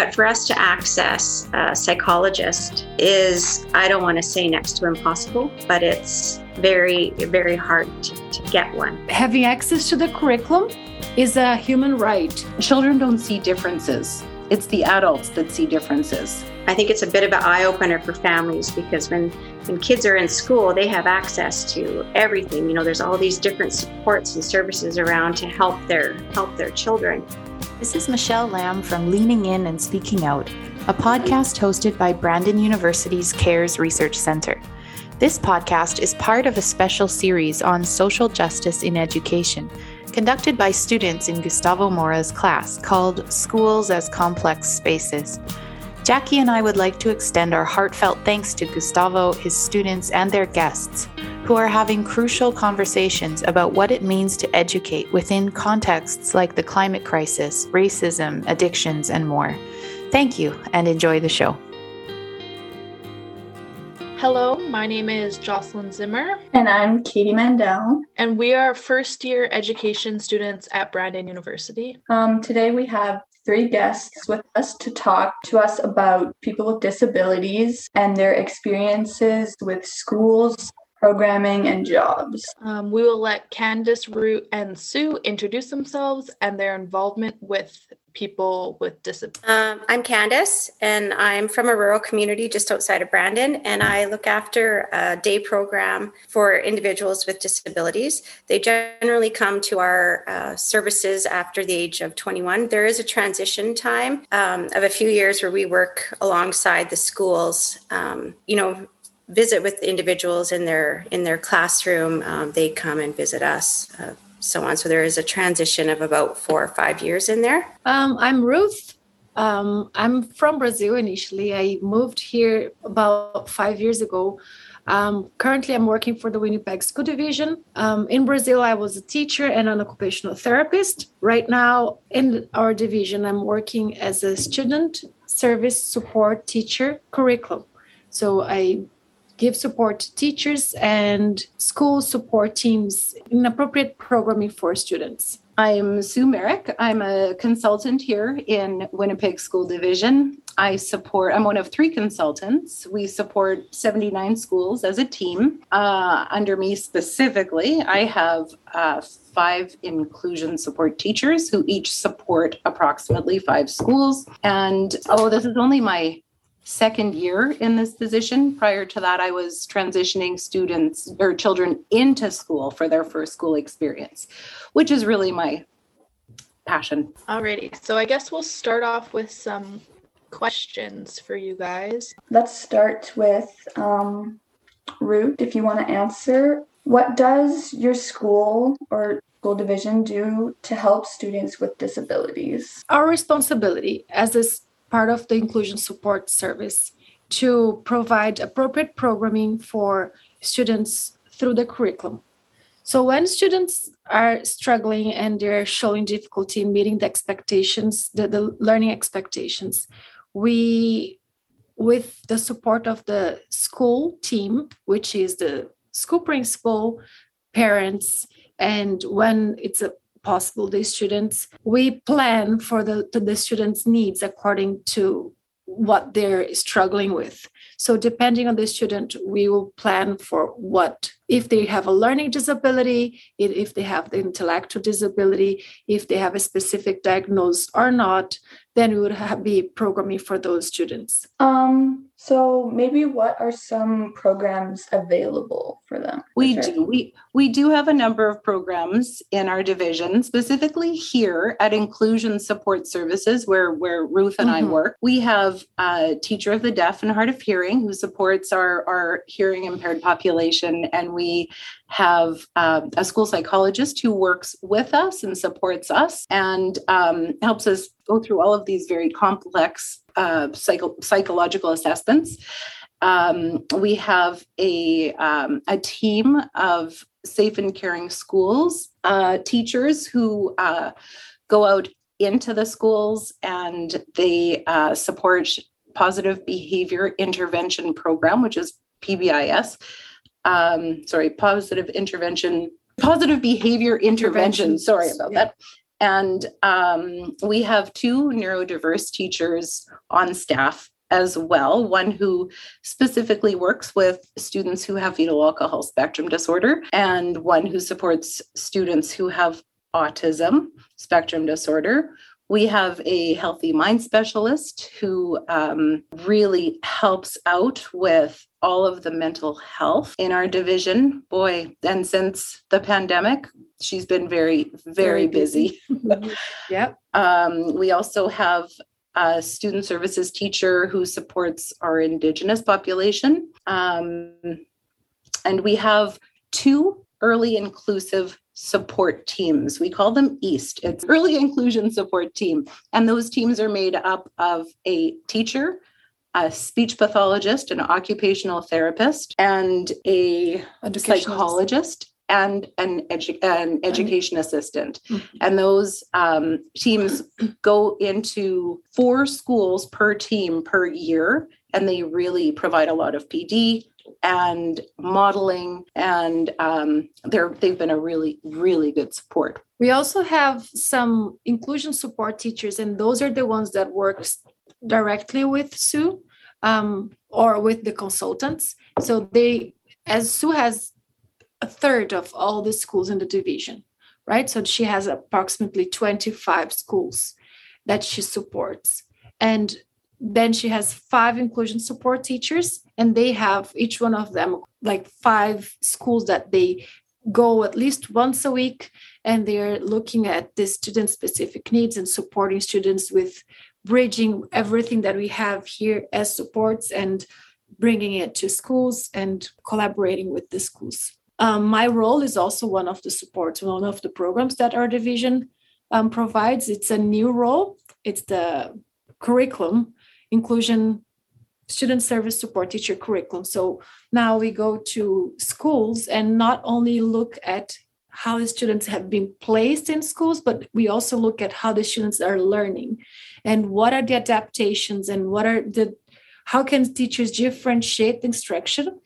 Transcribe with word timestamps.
But 0.00 0.14
for 0.14 0.24
us 0.24 0.46
to 0.46 0.58
access 0.58 1.46
a 1.52 1.76
psychologist 1.76 2.86
is, 2.98 3.66
I 3.74 3.86
don't 3.86 4.02
want 4.02 4.16
to 4.16 4.22
say 4.22 4.48
next 4.48 4.78
to 4.78 4.86
impossible, 4.86 5.50
but 5.68 5.82
it's 5.82 6.40
very, 6.54 7.10
very 7.10 7.54
hard 7.54 7.86
to, 8.04 8.30
to 8.30 8.42
get 8.50 8.74
one. 8.74 8.96
Having 9.10 9.44
access 9.44 9.90
to 9.90 9.96
the 9.96 10.08
curriculum 10.08 10.70
is 11.18 11.36
a 11.36 11.54
human 11.54 11.98
right. 11.98 12.34
Children 12.60 12.96
don't 12.96 13.18
see 13.18 13.40
differences. 13.40 14.24
It's 14.48 14.66
the 14.68 14.84
adults 14.84 15.28
that 15.30 15.50
see 15.50 15.66
differences. 15.66 16.46
I 16.66 16.72
think 16.72 16.88
it's 16.88 17.02
a 17.02 17.06
bit 17.06 17.22
of 17.22 17.34
an 17.34 17.42
eye 17.42 17.64
opener 17.64 17.98
for 18.00 18.14
families 18.14 18.70
because 18.70 19.10
when, 19.10 19.28
when 19.66 19.78
kids 19.80 20.06
are 20.06 20.16
in 20.16 20.28
school, 20.28 20.72
they 20.72 20.86
have 20.86 21.06
access 21.06 21.70
to 21.74 22.06
everything. 22.14 22.70
You 22.70 22.74
know, 22.74 22.84
there's 22.84 23.02
all 23.02 23.18
these 23.18 23.36
different 23.36 23.74
supports 23.74 24.34
and 24.34 24.42
services 24.42 24.96
around 24.96 25.36
to 25.36 25.46
help 25.46 25.76
their 25.88 26.14
help 26.32 26.56
their 26.56 26.70
children. 26.70 27.22
This 27.80 27.94
is 27.94 28.10
Michelle 28.10 28.46
Lamb 28.46 28.82
from 28.82 29.10
Leaning 29.10 29.46
In 29.46 29.66
and 29.66 29.80
Speaking 29.80 30.26
Out, 30.26 30.50
a 30.86 30.92
podcast 30.92 31.58
hosted 31.58 31.96
by 31.96 32.12
Brandon 32.12 32.58
University's 32.58 33.32
CARES 33.32 33.78
Research 33.78 34.16
Center. 34.16 34.60
This 35.18 35.38
podcast 35.38 35.98
is 35.98 36.12
part 36.16 36.44
of 36.44 36.58
a 36.58 36.62
special 36.62 37.08
series 37.08 37.62
on 37.62 37.82
social 37.82 38.28
justice 38.28 38.82
in 38.82 38.98
education 38.98 39.70
conducted 40.12 40.58
by 40.58 40.72
students 40.72 41.30
in 41.30 41.40
Gustavo 41.40 41.88
Mora's 41.88 42.30
class 42.30 42.76
called 42.76 43.32
Schools 43.32 43.90
as 43.90 44.10
Complex 44.10 44.68
Spaces. 44.68 45.40
Jackie 46.02 46.38
and 46.38 46.50
I 46.50 46.62
would 46.62 46.78
like 46.78 46.98
to 47.00 47.10
extend 47.10 47.52
our 47.52 47.64
heartfelt 47.64 48.18
thanks 48.24 48.54
to 48.54 48.64
Gustavo, 48.64 49.34
his 49.34 49.54
students, 49.54 50.10
and 50.10 50.30
their 50.30 50.46
guests, 50.46 51.08
who 51.44 51.56
are 51.56 51.68
having 51.68 52.02
crucial 52.04 52.50
conversations 52.50 53.42
about 53.42 53.74
what 53.74 53.90
it 53.90 54.02
means 54.02 54.36
to 54.38 54.56
educate 54.56 55.12
within 55.12 55.50
contexts 55.50 56.34
like 56.34 56.54
the 56.54 56.62
climate 56.62 57.04
crisis, 57.04 57.66
racism, 57.66 58.42
addictions, 58.48 59.10
and 59.10 59.28
more. 59.28 59.54
Thank 60.10 60.38
you 60.38 60.58
and 60.72 60.88
enjoy 60.88 61.20
the 61.20 61.28
show. 61.28 61.56
Hello, 64.16 64.56
my 64.68 64.86
name 64.86 65.08
is 65.08 65.38
Jocelyn 65.38 65.92
Zimmer. 65.92 66.38
And 66.54 66.68
I'm 66.68 67.04
Katie 67.04 67.32
Mandel. 67.34 68.02
And 68.16 68.38
we 68.38 68.54
are 68.54 68.74
first 68.74 69.22
year 69.24 69.48
education 69.52 70.18
students 70.18 70.66
at 70.72 70.92
Brandon 70.92 71.28
University. 71.28 71.98
Um, 72.08 72.40
today 72.40 72.70
we 72.70 72.86
have 72.86 73.22
three 73.44 73.68
guests 73.68 74.28
with 74.28 74.42
us 74.54 74.74
to 74.76 74.90
talk 74.90 75.34
to 75.46 75.58
us 75.58 75.78
about 75.82 76.34
people 76.42 76.66
with 76.66 76.80
disabilities 76.80 77.88
and 77.94 78.16
their 78.16 78.32
experiences 78.32 79.56
with 79.60 79.84
schools, 79.86 80.70
programming, 81.00 81.66
and 81.66 81.86
jobs. 81.86 82.44
Um, 82.60 82.90
we 82.90 83.02
will 83.02 83.18
let 83.18 83.50
Candace, 83.50 84.08
Ruth, 84.08 84.46
and 84.52 84.78
Sue 84.78 85.18
introduce 85.24 85.70
themselves 85.70 86.30
and 86.42 86.60
their 86.60 86.74
involvement 86.74 87.36
with 87.40 87.86
people 88.12 88.76
with 88.80 89.02
disabilities? 89.02 89.48
Um, 89.48 89.80
I'm 89.88 90.02
Candace, 90.02 90.70
and 90.80 91.12
I'm 91.14 91.48
from 91.48 91.68
a 91.68 91.76
rural 91.76 92.00
community 92.00 92.48
just 92.48 92.70
outside 92.70 93.02
of 93.02 93.10
Brandon, 93.10 93.56
and 93.56 93.82
I 93.82 94.04
look 94.06 94.26
after 94.26 94.88
a 94.92 95.16
day 95.16 95.38
program 95.38 96.12
for 96.28 96.58
individuals 96.58 97.26
with 97.26 97.40
disabilities. 97.40 98.22
They 98.46 98.58
generally 98.58 99.30
come 99.30 99.60
to 99.62 99.78
our 99.78 100.24
uh, 100.26 100.56
services 100.56 101.26
after 101.26 101.64
the 101.64 101.72
age 101.72 102.00
of 102.00 102.14
21. 102.14 102.68
There 102.68 102.86
is 102.86 102.98
a 102.98 103.04
transition 103.04 103.74
time 103.74 104.26
um, 104.32 104.68
of 104.74 104.82
a 104.82 104.88
few 104.90 105.08
years 105.08 105.42
where 105.42 105.52
we 105.52 105.66
work 105.66 106.16
alongside 106.20 106.90
the 106.90 106.96
schools. 106.96 107.78
Um, 107.90 108.34
you 108.46 108.56
know, 108.56 108.88
visit 109.30 109.62
with 109.62 109.82
individuals 109.82 110.52
in 110.52 110.64
their 110.64 111.06
in 111.10 111.24
their 111.24 111.38
classroom. 111.38 112.22
Um, 112.22 112.52
they 112.52 112.70
come 112.70 112.98
and 112.98 113.16
visit 113.16 113.42
us. 113.42 113.88
Uh, 113.98 114.14
so 114.40 114.64
on. 114.64 114.76
So 114.76 114.88
there 114.88 115.04
is 115.04 115.18
a 115.18 115.22
transition 115.22 115.88
of 115.90 116.00
about 116.00 116.38
four 116.38 116.62
or 116.64 116.68
five 116.68 117.02
years 117.02 117.28
in 117.28 117.42
there. 117.42 117.66
Um, 117.84 118.16
I'm 118.18 118.42
Ruth. 118.42 118.94
Um, 119.36 119.90
I'm 119.94 120.22
from 120.22 120.58
Brazil 120.58 120.96
initially. 120.96 121.54
I 121.54 121.78
moved 121.82 122.18
here 122.20 122.72
about 122.84 123.48
five 123.48 123.80
years 123.80 124.00
ago. 124.00 124.40
Um, 124.86 125.30
currently, 125.38 125.74
I'm 125.74 125.86
working 125.86 126.16
for 126.16 126.30
the 126.30 126.40
Winnipeg 126.40 126.82
School 126.82 127.04
Division. 127.04 127.62
Um, 127.76 128.08
in 128.08 128.24
Brazil, 128.24 128.60
I 128.62 128.74
was 128.74 128.96
a 128.96 129.02
teacher 129.02 129.46
and 129.46 129.68
an 129.68 129.80
occupational 129.80 130.34
therapist. 130.34 131.12
Right 131.20 131.48
now, 131.48 131.98
in 132.10 132.48
our 132.54 132.74
division, 132.74 133.24
I'm 133.24 133.44
working 133.44 133.96
as 133.98 134.24
a 134.24 134.36
student 134.36 135.04
service 135.26 135.80
support 135.82 136.46
teacher 136.46 137.00
curriculum. 137.12 137.64
So 138.08 138.42
I 138.42 138.82
give 139.40 139.56
support 139.56 139.98
to 140.00 140.14
teachers 140.14 140.74
and 140.74 141.46
school 141.56 142.02
support 142.02 142.54
teams 142.54 143.14
in 143.30 143.46
appropriate 143.46 143.96
programming 143.96 144.50
for 144.50 144.74
students. 144.74 145.38
I'm 145.56 146.02
Sue 146.02 146.26
Merrick. 146.26 146.74
I'm 146.78 147.00
a 147.02 147.34
consultant 147.38 148.02
here 148.02 148.38
in 148.46 148.86
Winnipeg 148.92 149.40
School 149.40 149.66
Division. 149.66 150.42
I 150.58 150.76
support, 150.76 151.34
I'm 151.34 151.44
one 151.44 151.56
of 151.56 151.70
three 151.70 151.88
consultants. 151.88 152.86
We 152.86 153.06
support 153.06 153.74
79 153.74 154.36
schools 154.36 154.84
as 154.84 154.98
a 154.98 155.04
team. 155.06 155.60
Uh, 155.72 156.26
under 156.30 156.56
me 156.56 156.76
specifically, 156.76 157.80
I 157.82 158.04
have 158.04 158.50
uh, 158.74 159.00
five 159.34 159.74
inclusion 159.82 160.58
support 160.58 160.98
teachers 160.98 161.48
who 161.48 161.64
each 161.66 161.94
support 161.94 162.58
approximately 162.66 163.38
five 163.38 163.70
schools. 163.70 164.26
And 164.42 164.96
oh, 165.08 165.30
this 165.30 165.46
is 165.46 165.56
only 165.56 165.80
my 165.80 166.20
second 166.64 167.14
year 167.14 167.52
in 167.60 167.76
this 167.76 167.94
position. 167.94 168.54
Prior 168.56 168.84
to 168.86 169.00
that, 169.00 169.20
I 169.20 169.30
was 169.30 169.66
transitioning 169.66 170.38
students 170.38 171.12
or 171.18 171.34
children 171.34 171.84
into 171.90 172.30
school 172.30 172.70
for 172.70 172.88
their 172.88 173.04
first 173.04 173.32
school 173.32 173.54
experience, 173.54 174.26
which 174.72 174.90
is 174.90 175.04
really 175.04 175.32
my 175.32 175.64
passion. 176.66 177.12
Alrighty, 177.28 177.74
so 177.82 177.96
I 177.96 178.04
guess 178.04 178.30
we'll 178.30 178.42
start 178.42 178.82
off 178.84 179.12
with 179.12 179.30
some 179.30 179.80
questions 180.30 181.18
for 181.18 181.36
you 181.36 181.56
guys. 181.56 182.14
Let's 182.30 182.56
start 182.56 183.12
with 183.16 183.50
um, 183.76 184.38
Ruth, 185.00 185.40
if 185.40 185.54
you 185.54 185.62
want 185.62 185.80
to 185.80 185.92
answer. 185.92 186.64
What 186.84 187.16
does 187.16 187.74
your 187.74 187.94
school 187.94 188.76
or 188.90 189.20
school 189.40 189.54
division 189.54 190.04
do 190.04 190.54
to 190.62 190.74
help 190.74 191.06
students 191.06 191.60
with 191.60 191.76
disabilities? 191.78 192.84
Our 192.88 193.08
responsibility 193.08 194.04
as 194.10 194.36
a 194.36 194.44
part 194.90 195.08
of 195.08 195.26
the 195.28 195.36
inclusion 195.36 195.76
support 195.76 196.28
service 196.28 196.92
to 197.30 197.80
provide 197.84 198.40
appropriate 198.40 198.96
programming 198.96 199.58
for 199.58 200.12
students 200.40 201.16
through 201.32 201.54
the 201.54 201.64
curriculum. 201.64 202.20
So 202.82 203.04
when 203.04 203.26
students 203.26 203.90
are 204.10 204.44
struggling 204.44 205.12
and 205.12 205.38
they're 205.38 205.64
showing 205.64 206.04
difficulty 206.04 206.62
in 206.62 206.72
meeting 206.72 206.98
the 206.98 207.06
expectations, 207.06 208.10
the, 208.12 208.26
the 208.26 208.56
learning 208.58 208.90
expectations, 208.90 209.86
we, 210.34 211.20
with 211.76 212.20
the 212.26 212.38
support 212.38 212.88
of 212.88 213.04
the 213.04 213.40
school 213.48 214.18
team, 214.22 214.70
which 214.86 215.14
is 215.14 215.36
the 215.36 215.70
school 215.92 216.20
principal, 216.20 217.00
parents, 217.54 218.26
and 218.58 219.02
when 219.04 219.56
it's 219.62 219.82
a 219.82 219.92
possible 220.22 220.68
the 220.68 220.82
students. 220.82 221.48
We 221.64 222.00
plan 222.00 222.60
for 222.60 222.82
the, 222.84 223.08
the 223.12 223.36
students 223.36 223.86
needs 223.86 224.22
according 224.22 224.82
to 224.86 225.34
what 225.70 226.14
they're 226.14 226.52
struggling 226.52 227.12
with. 227.12 227.48
So 227.78 227.96
depending 227.96 228.48
on 228.48 228.56
the 228.56 228.66
student 228.66 229.14
we 229.24 229.48
will 229.48 229.72
plan 229.76 230.18
for 230.18 230.48
what 230.48 231.12
if 231.28 231.48
they 231.48 231.64
have 231.66 231.86
a 231.86 231.92
learning 231.92 232.30
disability 232.30 233.20
if 233.38 233.72
they 233.74 233.82
have 233.82 234.10
the 234.10 234.18
intellectual 234.18 234.82
disability 234.82 235.64
if 235.86 236.08
they 236.08 236.16
have 236.16 236.34
a 236.34 236.40
specific 236.40 237.02
diagnosis 237.02 237.68
or 237.72 237.90
not 237.92 238.38
then 238.74 238.92
we 238.92 239.00
would 239.00 239.12
have, 239.12 239.42
be 239.44 239.62
programming 239.62 240.18
for 240.18 240.38
those 240.38 240.66
students. 240.66 241.26
Um 241.38 242.09
so 242.22 242.70
maybe 242.70 243.06
what 243.06 243.40
are 243.40 243.50
some 243.50 244.12
programs 244.12 244.86
available 244.92 245.80
for 245.86 245.98
them? 245.98 246.22
We 246.36 246.56
do. 246.56 246.84
We 246.84 247.14
we 247.32 247.48
do 247.48 247.70
have 247.70 247.88
a 247.88 247.94
number 247.94 248.28
of 248.28 248.42
programs 248.42 249.22
in 249.30 249.48
our 249.48 249.62
division, 249.62 250.22
specifically 250.22 250.94
here 250.94 251.56
at 251.60 251.72
Inclusion 251.72 252.38
Support 252.38 252.86
Services, 252.86 253.46
where 253.46 253.72
where 253.72 254.04
Ruth 254.04 254.36
and 254.38 254.50
mm-hmm. 254.50 254.66
I 254.66 254.70
work. 254.70 254.96
We 255.00 255.18
have 255.20 255.64
a 255.78 256.14
teacher 256.22 256.52
of 256.52 256.60
the 256.60 256.70
deaf 256.70 257.02
and 257.02 257.10
hard 257.10 257.30
of 257.30 257.40
hearing 257.40 257.80
who 257.80 257.94
supports 257.94 258.52
our 258.52 258.86
our 258.86 259.22
hearing 259.26 259.64
impaired 259.64 260.02
population, 260.02 260.90
and 260.92 261.14
we 261.14 261.48
have 261.86 262.46
uh, 262.54 262.82
a 262.98 263.04
school 263.04 263.24
psychologist 263.24 263.98
who 264.02 264.12
works 264.12 264.54
with 264.60 264.92
us 264.92 265.24
and 265.24 265.38
supports 265.38 265.90
us 265.90 266.26
and 266.28 266.78
um, 266.86 267.32
helps 267.40 267.66
us 267.66 267.88
go 268.06 268.20
through 268.20 268.40
all 268.40 268.52
of 268.52 268.66
these 268.66 268.86
very 268.88 269.08
complex 269.08 269.99
uh, 270.16 270.52
psycho- 270.52 270.96
psychological 271.00 271.70
assessments. 271.70 272.36
Um, 273.02 273.64
we 273.74 273.94
have 273.94 274.44
a, 274.58 275.14
um, 275.14 275.62
a 275.66 275.78
team 275.78 276.40
of 276.54 277.04
safe 277.24 277.58
and 277.58 277.74
caring 277.74 278.10
schools 278.10 278.90
uh, 279.04 279.38
teachers 279.44 280.06
who 280.06 280.54
uh, 280.58 280.92
go 281.48 281.64
out 281.64 281.88
into 282.18 282.52
the 282.52 282.66
schools 282.66 283.32
and 283.42 284.04
they 284.14 284.62
uh, 284.66 284.94
support 284.94 285.48
positive 285.94 286.44
behavior 286.46 287.14
intervention 287.18 287.94
program, 287.94 288.42
which 288.42 288.56
is 288.56 288.74
PBIS. 289.02 289.80
Um, 290.44 291.06
sorry, 291.06 291.30
positive 291.30 291.88
intervention, 291.90 292.70
positive 293.00 293.40
behavior 293.40 293.96
intervention. 293.96 294.78
Sorry 294.78 295.10
about 295.10 295.32
yeah. 295.32 295.44
that 295.44 295.54
And 296.00 296.46
um, 296.62 297.36
we 297.42 297.62
have 297.62 297.92
two 297.92 298.30
neurodiverse 298.30 299.12
teachers 299.12 299.86
on 300.10 300.34
staff 300.34 300.90
as 301.10 301.36
well. 301.36 301.86
One 301.86 302.10
who 302.10 302.50
specifically 302.82 303.54
works 303.54 303.94
with 303.94 304.20
students 304.38 304.84
who 304.84 304.94
have 304.94 305.16
fetal 305.16 305.44
alcohol 305.44 305.82
spectrum 305.82 306.28
disorder, 306.28 306.82
and 306.92 307.38
one 307.38 307.66
who 307.66 307.80
supports 307.80 308.40
students 308.54 309.12
who 309.12 309.28
have 309.28 309.62
autism 309.94 310.68
spectrum 310.96 311.46
disorder. 311.46 312.10
We 312.48 312.66
have 312.66 313.00
a 313.04 313.34
healthy 313.34 313.72
mind 313.72 314.02
specialist 314.02 314.90
who 315.00 315.38
um, 315.48 316.02
really 316.26 316.78
helps 316.82 317.38
out 317.46 317.86
with 317.92 318.44
all 318.62 318.86
of 318.86 319.02
the 319.02 319.10
mental 319.10 319.56
health 319.56 320.14
in 320.18 320.32
our 320.32 320.46
division. 320.46 321.22
Boy, 321.30 321.74
and 321.82 322.06
since 322.06 322.62
the 322.70 322.80
pandemic, 322.80 323.46
she's 323.80 324.06
been 324.06 324.28
very, 324.28 324.70
very, 324.84 324.94
very 324.94 325.26
busy. 325.26 325.80
busy. 325.88 326.34
yep. 326.70 326.96
Um, 327.14 327.74
we 327.74 327.90
also 327.90 328.28
have 328.28 328.68
a 329.14 329.42
student 329.42 329.84
services 329.84 330.30
teacher 330.30 330.86
who 330.86 331.04
supports 331.04 331.72
our 331.80 332.00
Indigenous 332.00 332.62
population. 332.62 333.50
Um, 333.66 334.34
and 335.44 335.60
we 335.62 335.74
have 335.76 336.18
two 336.52 337.04
early 337.22 337.56
inclusive 337.56 338.38
support 338.54 339.26
teams. 339.26 339.80
We 339.80 339.90
call 339.90 340.12
them 340.12 340.38
EAST. 340.42 340.80
It's 340.82 341.04
early 341.08 341.36
inclusion 341.44 341.90
support 341.90 342.34
team. 342.34 342.66
And 342.92 343.08
those 343.08 343.30
teams 343.30 343.58
are 343.58 343.68
made 343.68 343.94
up 343.94 344.30
of 344.38 344.66
a 344.86 345.12
teacher, 345.28 345.80
a 346.34 346.50
speech 346.50 346.98
pathologist, 346.98 347.70
an 347.70 347.80
occupational 347.80 348.62
therapist, 348.62 349.34
and 349.38 349.92
a 350.06 350.64
psychologist 350.96 352.10
and 352.28 352.68
an, 352.78 353.02
edu- 353.10 353.42
an 353.42 353.80
education 353.82 354.38
assistant. 354.38 355.00
Mm-hmm. 355.08 355.36
And 355.40 355.58
those 355.58 356.04
um, 356.14 356.64
teams 356.76 357.22
go 357.62 357.96
into 358.00 358.80
four 358.94 359.26
schools 359.26 359.86
per 359.86 360.14
team 360.14 360.62
per 360.62 360.86
year, 360.86 361.48
and 361.74 361.88
they 361.88 362.04
really 362.04 362.52
provide 362.52 362.88
a 362.88 362.94
lot 362.94 363.14
of 363.14 363.28
PD 363.28 363.84
and 364.22 364.80
modeling, 364.98 365.84
and 365.94 366.52
um, 366.58 367.08
they're 367.24 367.50
they've 367.60 367.78
been 367.78 367.90
a 367.90 367.98
really 367.98 368.38
really 368.44 368.92
good 368.92 369.14
support. 369.14 369.62
We 369.78 369.90
also 369.90 370.22
have 370.22 370.68
some 370.74 371.38
inclusion 371.44 371.92
support 371.92 372.38
teachers, 372.38 372.78
and 372.78 372.98
those 372.98 373.22
are 373.22 373.30
the 373.30 373.46
ones 373.46 373.72
that 373.72 373.92
work 373.92 374.24
directly 374.86 375.44
with 375.44 375.76
Sue 375.76 376.22
um, 376.62 377.12
or 377.28 377.60
with 377.60 377.84
the 377.84 377.92
consultants. 377.92 378.74
So 379.00 379.28
they, 379.32 379.74
as 380.06 380.30
Sue 380.30 380.52
has 380.52 380.92
a 381.60 381.66
third 381.66 382.12
of 382.12 382.32
all 382.34 382.62
the 382.62 382.72
schools 382.72 383.10
in 383.10 383.18
the 383.18 383.26
division, 383.26 383.84
right? 384.26 384.48
So 384.48 384.64
she 384.64 384.84
has 384.84 385.06
approximately 385.06 385.86
25 385.86 386.72
schools 386.72 387.34
that 387.86 388.04
she 388.04 388.22
supports. 388.22 389.02
And 389.40 389.76
then 390.20 390.52
she 390.52 390.68
has 390.68 390.92
five 390.92 391.38
inclusion 391.38 391.80
support 391.80 392.24
teachers, 392.24 392.80
and 392.98 393.14
they 393.14 393.32
have 393.32 393.72
each 393.74 394.00
one 394.00 394.14
of 394.14 394.32
them 394.32 394.60
like 394.82 395.08
five 395.08 395.74
schools 395.80 396.26
that 396.26 396.52
they 396.52 396.86
go 397.32 397.64
at 397.64 397.76
least 397.76 398.10
once 398.10 398.44
a 398.44 398.50
week 398.50 398.90
and 399.24 399.46
they're 399.46 399.78
looking 399.78 400.26
at 400.26 400.56
the 400.56 400.66
student 400.66 401.10
specific 401.10 401.70
needs 401.70 401.96
and 401.96 402.08
supporting 402.08 402.60
students 402.60 403.12
with 403.12 403.42
bridging 403.84 404.44
everything 404.52 405.02
that 405.02 405.16
we 405.16 405.28
have 405.28 405.66
here 405.66 406.06
as 406.12 406.36
supports 406.36 406.90
and 406.90 407.26
bringing 407.78 408.14
it 408.14 408.34
to 408.34 408.48
schools 408.48 409.10
and 409.14 409.50
collaborating 409.66 410.30
with 410.30 410.50
the 410.50 410.60
schools 410.60 411.12
um, 411.40 411.64
my 411.64 411.86
role 411.86 412.20
is 412.20 412.36
also 412.36 412.66
one 412.66 412.86
of 412.86 413.00
the 413.00 413.10
supports, 413.10 413.62
one 413.62 413.82
of 413.82 414.02
the 414.02 414.10
programs 414.10 414.56
that 414.56 414.74
our 414.74 414.86
division 414.86 415.48
um, 415.90 416.10
provides. 416.10 416.68
It's 416.68 416.90
a 416.90 416.98
new 416.98 417.30
role. 417.30 417.78
It's 418.04 418.22
the 418.22 418.78
curriculum 419.18 419.94
inclusion 420.30 421.04
student 421.66 422.02
service 422.02 422.38
support 422.38 422.70
teacher 422.70 422.94
curriculum. 422.94 423.44
So 423.44 423.80
now 424.12 424.36
we 424.36 424.50
go 424.50 424.76
to 424.88 425.32
schools 425.38 426.08
and 426.08 426.36
not 426.36 426.60
only 426.62 427.00
look 427.00 427.38
at 427.42 427.78
how 428.10 428.38
the 428.38 428.46
students 428.46 428.86
have 428.86 429.08
been 429.08 429.32
placed 429.40 429.88
in 429.88 430.02
schools, 430.02 430.40
but 430.40 430.68
we 430.72 430.88
also 430.88 431.16
look 431.16 431.40
at 431.40 431.52
how 431.52 431.72
the 431.72 431.84
students 431.84 432.20
are 432.20 432.40
learning. 432.40 432.98
And 433.44 433.70
what 433.70 433.92
are 433.92 434.02
the 434.02 434.14
adaptations 434.14 435.08
and 435.08 435.26
what 435.30 435.46
are 435.46 435.62
the 435.62 435.96
how 436.46 436.64
can 436.64 436.92
teachers 436.92 437.30
differentiate 437.30 438.20
the 438.20 438.26
instruction? 438.26 439.00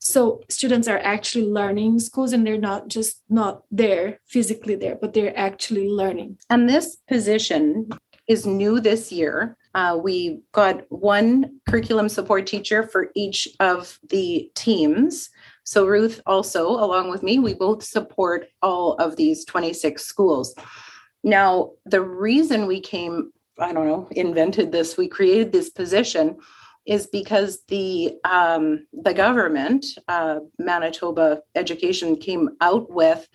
So 0.00 0.42
students 0.48 0.88
are 0.88 0.98
actually 0.98 1.44
learning 1.46 1.92
in 1.94 2.00
schools 2.00 2.32
and 2.32 2.46
they're 2.46 2.58
not 2.58 2.88
just 2.88 3.22
not 3.28 3.62
there 3.70 4.20
physically 4.26 4.74
there 4.74 4.96
but 5.00 5.12
they're 5.12 5.38
actually 5.38 5.88
learning. 5.88 6.38
And 6.50 6.68
this 6.68 6.96
position 7.08 7.90
is 8.26 8.46
new 8.46 8.80
this 8.80 9.10
year. 9.10 9.56
Uh, 9.74 9.98
we 10.02 10.40
got 10.52 10.82
one 10.90 11.60
curriculum 11.68 12.08
support 12.08 12.46
teacher 12.46 12.82
for 12.82 13.10
each 13.14 13.48
of 13.60 13.98
the 14.08 14.50
teams 14.54 15.30
so 15.68 15.86
ruth 15.86 16.20
also 16.26 16.68
along 16.68 17.10
with 17.10 17.22
me 17.22 17.38
we 17.38 17.54
both 17.54 17.82
support 17.82 18.48
all 18.62 18.94
of 18.94 19.16
these 19.16 19.44
26 19.44 20.02
schools 20.02 20.54
now 21.22 21.70
the 21.84 22.00
reason 22.00 22.66
we 22.66 22.80
came 22.80 23.32
i 23.58 23.72
don't 23.72 23.86
know 23.86 24.08
invented 24.12 24.72
this 24.72 24.96
we 24.96 25.08
created 25.08 25.52
this 25.52 25.70
position 25.70 26.36
is 26.88 27.06
because 27.06 27.60
the 27.68 28.14
um, 28.24 28.86
the 28.94 29.12
government, 29.12 29.84
uh, 30.08 30.40
Manitoba 30.58 31.42
Education, 31.54 32.16
came 32.16 32.48
out 32.62 32.90
with 32.90 33.28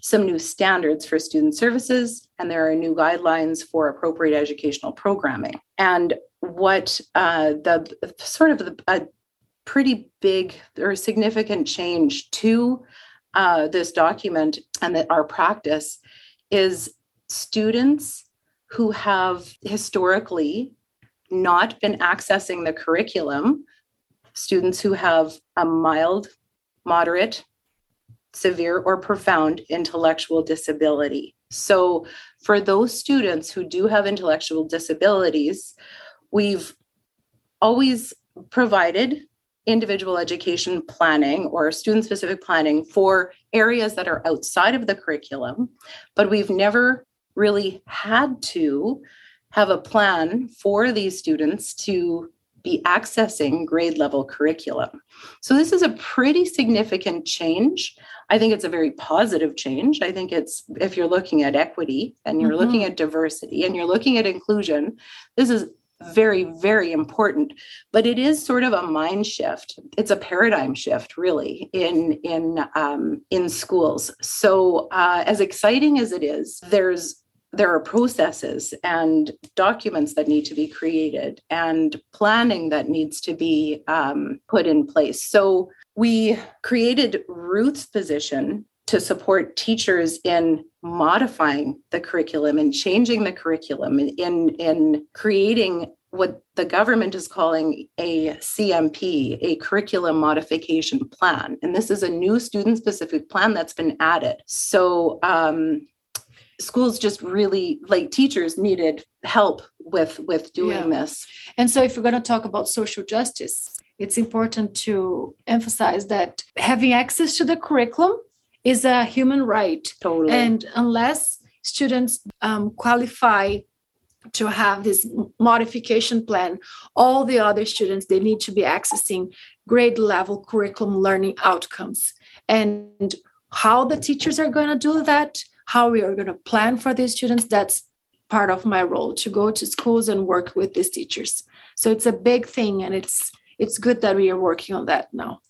some 0.00 0.24
new 0.24 0.38
standards 0.38 1.04
for 1.04 1.18
student 1.18 1.56
services, 1.56 2.28
and 2.38 2.48
there 2.48 2.70
are 2.70 2.74
new 2.74 2.94
guidelines 2.94 3.64
for 3.64 3.88
appropriate 3.88 4.38
educational 4.38 4.92
programming. 4.92 5.58
And 5.76 6.14
what 6.40 7.00
uh, 7.16 7.54
the 7.64 8.14
sort 8.18 8.52
of 8.52 8.58
the, 8.58 8.78
a 8.86 9.02
pretty 9.64 10.10
big 10.20 10.54
or 10.78 10.94
significant 10.94 11.66
change 11.66 12.30
to 12.30 12.84
uh, 13.34 13.68
this 13.68 13.92
document 13.92 14.58
and 14.82 14.94
that 14.94 15.10
our 15.10 15.24
practice 15.24 15.98
is 16.50 16.94
students 17.28 18.24
who 18.70 18.90
have 18.90 19.52
historically 19.62 20.72
not 21.30 21.80
been 21.80 21.98
accessing 21.98 22.64
the 22.64 22.72
curriculum, 22.72 23.64
students 24.34 24.80
who 24.80 24.92
have 24.92 25.32
a 25.56 25.64
mild, 25.64 26.28
moderate, 26.84 27.44
severe, 28.32 28.78
or 28.78 28.96
profound 28.96 29.60
intellectual 29.68 30.42
disability. 30.42 31.34
So, 31.50 32.06
for 32.42 32.60
those 32.60 32.98
students 32.98 33.50
who 33.50 33.64
do 33.64 33.86
have 33.86 34.06
intellectual 34.06 34.64
disabilities, 34.64 35.74
we've 36.32 36.74
always 37.60 38.12
provided 38.50 39.22
individual 39.66 40.18
education 40.18 40.82
planning 40.82 41.46
or 41.46 41.72
student 41.72 42.04
specific 42.04 42.42
planning 42.42 42.84
for 42.84 43.32
areas 43.52 43.94
that 43.94 44.08
are 44.08 44.22
outside 44.26 44.74
of 44.74 44.86
the 44.86 44.94
curriculum, 44.94 45.70
but 46.14 46.30
we've 46.30 46.50
never 46.50 47.06
really 47.34 47.82
had 47.86 48.42
to 48.42 49.02
have 49.52 49.70
a 49.70 49.78
plan 49.78 50.48
for 50.48 50.92
these 50.92 51.18
students 51.18 51.74
to 51.74 52.30
be 52.64 52.80
accessing 52.86 53.66
grade 53.66 53.98
level 53.98 54.24
curriculum. 54.24 55.00
So, 55.42 55.54
this 55.54 55.70
is 55.70 55.82
a 55.82 55.90
pretty 55.90 56.44
significant 56.46 57.26
change. 57.26 57.94
I 58.30 58.38
think 58.38 58.54
it's 58.54 58.64
a 58.64 58.70
very 58.70 58.92
positive 58.92 59.54
change. 59.54 60.00
I 60.00 60.10
think 60.10 60.32
it's, 60.32 60.64
if 60.80 60.96
you're 60.96 61.06
looking 61.06 61.42
at 61.42 61.54
equity 61.54 62.16
and 62.24 62.40
you're 62.40 62.50
mm-hmm. 62.50 62.60
looking 62.60 62.84
at 62.84 62.96
diversity 62.96 63.64
and 63.64 63.76
you're 63.76 63.86
looking 63.86 64.16
at 64.16 64.26
inclusion, 64.26 64.96
this 65.36 65.50
is 65.50 65.68
very 66.02 66.44
very 66.44 66.92
important 66.92 67.52
but 67.92 68.06
it 68.06 68.18
is 68.18 68.44
sort 68.44 68.62
of 68.62 68.72
a 68.72 68.82
mind 68.82 69.26
shift 69.26 69.78
it's 69.96 70.10
a 70.10 70.16
paradigm 70.16 70.74
shift 70.74 71.16
really 71.16 71.70
in 71.72 72.12
in 72.24 72.64
um, 72.74 73.22
in 73.30 73.48
schools 73.48 74.14
so 74.20 74.88
uh, 74.90 75.22
as 75.26 75.40
exciting 75.40 75.98
as 75.98 76.12
it 76.12 76.22
is 76.22 76.60
there's 76.68 77.24
there 77.56 77.72
are 77.72 77.80
processes 77.80 78.74
and 78.82 79.32
documents 79.54 80.14
that 80.14 80.28
need 80.28 80.44
to 80.44 80.54
be 80.54 80.66
created 80.66 81.40
and 81.50 82.00
planning 82.12 82.68
that 82.70 82.88
needs 82.88 83.20
to 83.20 83.34
be 83.34 83.82
um, 83.86 84.40
put 84.48 84.66
in 84.66 84.86
place. 84.86 85.22
So 85.22 85.70
we 85.94 86.38
created 86.62 87.22
Ruth's 87.28 87.86
position 87.86 88.64
to 88.86 89.00
support 89.00 89.56
teachers 89.56 90.18
in 90.24 90.64
modifying 90.82 91.80
the 91.90 92.00
curriculum 92.00 92.58
and 92.58 92.72
changing 92.72 93.24
the 93.24 93.32
curriculum 93.32 93.98
in 93.98 94.50
in 94.50 95.06
creating 95.14 95.86
what 96.10 96.42
the 96.54 96.64
government 96.64 97.14
is 97.14 97.26
calling 97.26 97.88
a 97.98 98.28
CMP, 98.36 99.36
a 99.40 99.56
curriculum 99.56 100.16
modification 100.16 101.00
plan. 101.08 101.58
And 101.60 101.74
this 101.74 101.90
is 101.90 102.04
a 102.04 102.08
new 102.08 102.38
student 102.38 102.78
specific 102.78 103.28
plan 103.28 103.52
that's 103.52 103.72
been 103.72 103.96
added. 103.98 104.36
So 104.46 105.18
um, 105.24 105.88
schools 106.60 107.00
just 107.00 107.20
really 107.20 107.80
like 107.88 108.10
teachers 108.10 108.56
needed 108.56 109.04
help 109.24 109.62
with 109.80 110.20
with 110.20 110.52
doing 110.52 110.92
yeah. 110.92 111.00
this 111.00 111.26
and 111.58 111.70
so 111.70 111.82
if 111.82 111.96
we're 111.96 112.02
going 112.02 112.14
to 112.14 112.20
talk 112.20 112.44
about 112.44 112.68
social 112.68 113.04
justice 113.04 113.68
it's 113.98 114.18
important 114.18 114.74
to 114.74 115.34
emphasize 115.46 116.06
that 116.06 116.42
having 116.56 116.92
access 116.92 117.36
to 117.36 117.44
the 117.44 117.56
curriculum 117.56 118.16
is 118.64 118.84
a 118.84 119.04
human 119.04 119.42
right. 119.42 119.92
Totally. 120.00 120.32
And 120.32 120.64
unless 120.74 121.38
students 121.62 122.20
um, 122.40 122.70
qualify 122.70 123.58
to 124.32 124.46
have 124.46 124.84
this 124.84 125.06
modification 125.38 126.24
plan 126.24 126.58
all 126.96 127.26
the 127.26 127.38
other 127.38 127.66
students 127.66 128.06
they 128.06 128.18
need 128.18 128.40
to 128.40 128.50
be 128.50 128.62
accessing 128.62 129.30
grade 129.68 129.98
level 129.98 130.42
curriculum 130.42 130.98
learning 130.98 131.34
outcomes. 131.44 132.14
And 132.48 133.14
how 133.52 133.84
the 133.84 133.98
teachers 133.98 134.38
are 134.38 134.48
going 134.48 134.68
to 134.68 134.78
do 134.78 135.02
that 135.02 135.38
how 135.66 135.90
we 135.90 136.02
are 136.02 136.14
going 136.14 136.26
to 136.26 136.34
plan 136.34 136.76
for 136.78 136.92
these 136.94 137.14
students 137.14 137.44
that's 137.44 137.82
part 138.30 138.50
of 138.50 138.64
my 138.64 138.82
role 138.82 139.14
to 139.14 139.30
go 139.30 139.50
to 139.50 139.66
schools 139.66 140.08
and 140.08 140.26
work 140.26 140.56
with 140.56 140.74
these 140.74 140.90
teachers. 140.90 141.44
So 141.76 141.90
it's 141.90 142.06
a 142.06 142.12
big 142.12 142.46
thing 142.46 142.82
and 142.82 142.94
it's 142.94 143.30
it's 143.58 143.78
good 143.78 144.00
that 144.00 144.16
we 144.16 144.30
are 144.30 144.40
working 144.40 144.74
on 144.74 144.86
that 144.86 145.12
now. 145.12 145.40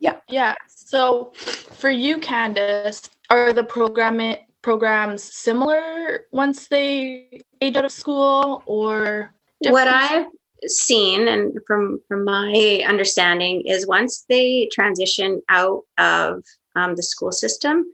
Yeah. 0.00 0.16
Yeah 0.28 0.54
so 0.92 1.32
for 1.80 1.88
you 1.88 2.18
candace 2.18 3.08
are 3.30 3.54
the 3.54 3.64
programming 3.64 4.36
programs 4.60 5.22
similar 5.22 6.26
once 6.32 6.68
they 6.68 7.40
age 7.62 7.76
out 7.76 7.86
of 7.86 7.90
school 7.90 8.62
or 8.66 9.32
different? 9.62 9.72
what 9.72 9.88
i've 9.88 10.26
seen 10.66 11.28
and 11.28 11.58
from 11.66 11.98
from 12.06 12.26
my 12.26 12.84
understanding 12.86 13.62
is 13.66 13.86
once 13.86 14.26
they 14.28 14.68
transition 14.70 15.40
out 15.48 15.80
of 15.96 16.44
um, 16.76 16.94
the 16.94 17.02
school 17.02 17.32
system 17.32 17.86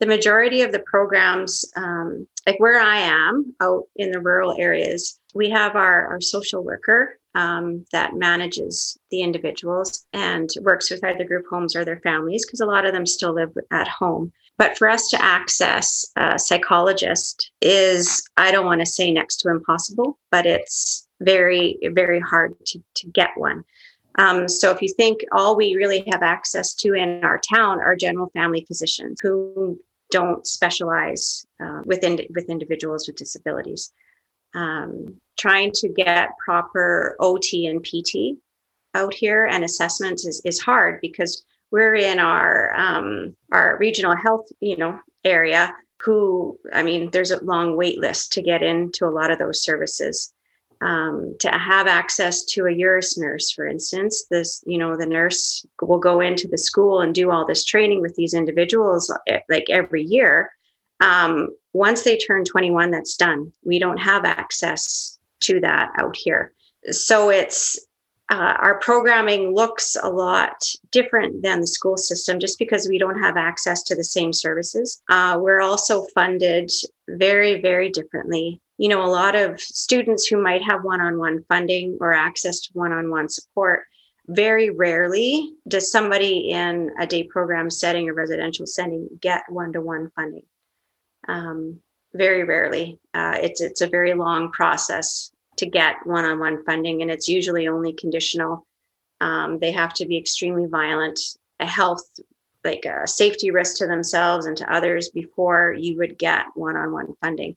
the 0.00 0.06
majority 0.06 0.60
of 0.60 0.72
the 0.72 0.80
programs 0.80 1.64
um, 1.76 2.26
like 2.46 2.60
where 2.60 2.80
i 2.82 2.98
am 2.98 3.54
out 3.62 3.84
in 3.96 4.10
the 4.10 4.20
rural 4.20 4.54
areas 4.58 5.18
we 5.34 5.48
have 5.48 5.74
our, 5.74 6.06
our 6.06 6.20
social 6.20 6.62
worker 6.62 7.18
um, 7.34 7.84
that 7.92 8.14
manages 8.14 8.98
the 9.10 9.22
individuals 9.22 10.04
and 10.12 10.50
works 10.60 10.90
with 10.90 11.02
either 11.04 11.24
group 11.24 11.46
homes 11.48 11.74
or 11.74 11.84
their 11.84 12.00
families 12.00 12.44
because 12.44 12.60
a 12.60 12.66
lot 12.66 12.84
of 12.84 12.92
them 12.92 13.06
still 13.06 13.34
live 13.34 13.52
at 13.70 13.88
home 13.88 14.32
but 14.58 14.76
for 14.78 14.88
us 14.88 15.08
to 15.08 15.22
access 15.22 16.06
a 16.16 16.38
psychologist 16.38 17.50
is, 17.60 18.22
I 18.36 18.52
don't 18.52 18.66
want 18.66 18.80
to 18.80 18.86
say 18.86 19.10
next 19.10 19.38
to 19.38 19.50
impossible, 19.50 20.18
but 20.30 20.46
it's 20.46 21.08
very, 21.20 21.78
very 21.82 22.20
hard 22.20 22.54
to, 22.66 22.82
to 22.96 23.06
get 23.08 23.30
one. 23.36 23.64
Um, 24.18 24.46
so 24.48 24.70
if 24.70 24.82
you 24.82 24.88
think 24.88 25.24
all 25.32 25.56
we 25.56 25.74
really 25.74 26.04
have 26.12 26.22
access 26.22 26.74
to 26.74 26.92
in 26.92 27.24
our 27.24 27.38
town 27.38 27.80
are 27.80 27.96
general 27.96 28.30
family 28.34 28.64
physicians 28.68 29.18
who 29.22 29.80
don't 30.10 30.46
specialize 30.46 31.46
uh, 31.58 31.80
within 31.86 32.20
with 32.34 32.50
individuals 32.50 33.08
with 33.08 33.16
disabilities. 33.16 33.92
Um, 34.54 35.20
trying 35.38 35.72
to 35.72 35.88
get 35.88 36.30
proper 36.44 37.16
OT 37.18 37.66
and 37.66 37.82
PT 37.82 38.38
out 38.94 39.14
here 39.14 39.46
and 39.46 39.64
assessments 39.64 40.26
is, 40.26 40.42
is 40.44 40.60
hard 40.60 41.00
because 41.00 41.44
we're 41.70 41.94
in 41.94 42.18
our 42.18 42.72
um, 42.76 43.34
our 43.50 43.76
regional 43.78 44.14
health 44.14 44.46
you 44.60 44.76
know 44.76 45.00
area 45.24 45.74
who 46.00 46.58
i 46.72 46.82
mean 46.82 47.10
there's 47.10 47.30
a 47.30 47.42
long 47.44 47.76
wait 47.76 47.98
list 47.98 48.32
to 48.32 48.42
get 48.42 48.62
into 48.62 49.06
a 49.06 49.10
lot 49.10 49.30
of 49.30 49.38
those 49.38 49.62
services. 49.62 50.32
Um, 50.80 51.36
to 51.38 51.48
have 51.48 51.86
access 51.86 52.44
to 52.46 52.62
a 52.62 52.74
URUS 52.74 53.16
nurse 53.16 53.52
for 53.52 53.68
instance 53.68 54.24
this 54.28 54.64
you 54.66 54.78
know 54.78 54.96
the 54.96 55.06
nurse 55.06 55.64
will 55.80 56.00
go 56.00 56.18
into 56.18 56.48
the 56.48 56.58
school 56.58 57.02
and 57.02 57.14
do 57.14 57.30
all 57.30 57.46
this 57.46 57.64
training 57.64 58.00
with 58.00 58.16
these 58.16 58.34
individuals 58.34 59.16
eh, 59.28 59.38
like 59.48 59.66
every 59.70 60.02
year 60.02 60.50
um, 61.02 61.48
once 61.74 62.02
they 62.02 62.16
turn 62.16 62.44
21 62.44 62.90
that's 62.90 63.16
done 63.16 63.52
we 63.64 63.78
don't 63.78 63.98
have 63.98 64.24
access 64.24 65.18
to 65.40 65.60
that 65.60 65.90
out 65.98 66.16
here 66.16 66.52
so 66.90 67.28
it's 67.28 67.78
uh, 68.32 68.56
our 68.60 68.78
programming 68.78 69.54
looks 69.54 69.94
a 70.02 70.08
lot 70.08 70.64
different 70.90 71.42
than 71.42 71.60
the 71.60 71.66
school 71.66 71.98
system 71.98 72.40
just 72.40 72.58
because 72.58 72.88
we 72.88 72.96
don't 72.96 73.20
have 73.20 73.36
access 73.36 73.82
to 73.82 73.94
the 73.94 74.02
same 74.04 74.32
services. 74.32 75.02
Uh, 75.10 75.36
we're 75.38 75.60
also 75.60 76.06
funded 76.14 76.70
very, 77.10 77.60
very 77.60 77.90
differently. 77.90 78.58
You 78.78 78.88
know, 78.88 79.04
a 79.04 79.06
lot 79.06 79.34
of 79.34 79.60
students 79.60 80.26
who 80.26 80.42
might 80.42 80.62
have 80.62 80.82
one 80.82 81.02
on 81.02 81.18
one 81.18 81.44
funding 81.46 81.98
or 82.00 82.14
access 82.14 82.60
to 82.60 82.70
one 82.72 82.92
on 82.92 83.10
one 83.10 83.28
support. 83.28 83.82
Very 84.28 84.70
rarely 84.70 85.52
does 85.68 85.92
somebody 85.92 86.52
in 86.52 86.90
a 86.98 87.06
day 87.06 87.24
program 87.24 87.68
setting 87.68 88.08
or 88.08 88.14
residential 88.14 88.66
setting 88.66 89.08
get 89.20 89.42
one 89.50 89.74
to 89.74 89.82
one 89.82 90.10
funding. 90.16 90.44
Um, 91.28 91.80
very 92.14 92.44
rarely. 92.44 92.98
Uh, 93.14 93.38
it's 93.40 93.60
it's 93.60 93.80
a 93.80 93.86
very 93.86 94.14
long 94.14 94.50
process 94.52 95.30
to 95.56 95.66
get 95.66 95.96
one-on-one 96.04 96.64
funding 96.64 97.02
and 97.02 97.10
it's 97.10 97.28
usually 97.28 97.68
only 97.68 97.92
conditional. 97.92 98.66
Um, 99.20 99.58
they 99.58 99.72
have 99.72 99.94
to 99.94 100.06
be 100.06 100.16
extremely 100.16 100.66
violent. 100.66 101.20
A 101.60 101.66
health 101.66 102.02
like 102.64 102.84
a 102.84 103.06
safety 103.06 103.50
risk 103.50 103.78
to 103.78 103.86
themselves 103.86 104.46
and 104.46 104.56
to 104.56 104.72
others 104.72 105.08
before 105.08 105.72
you 105.72 105.96
would 105.96 106.16
get 106.18 106.46
one-on-one 106.54 107.14
funding. 107.20 107.56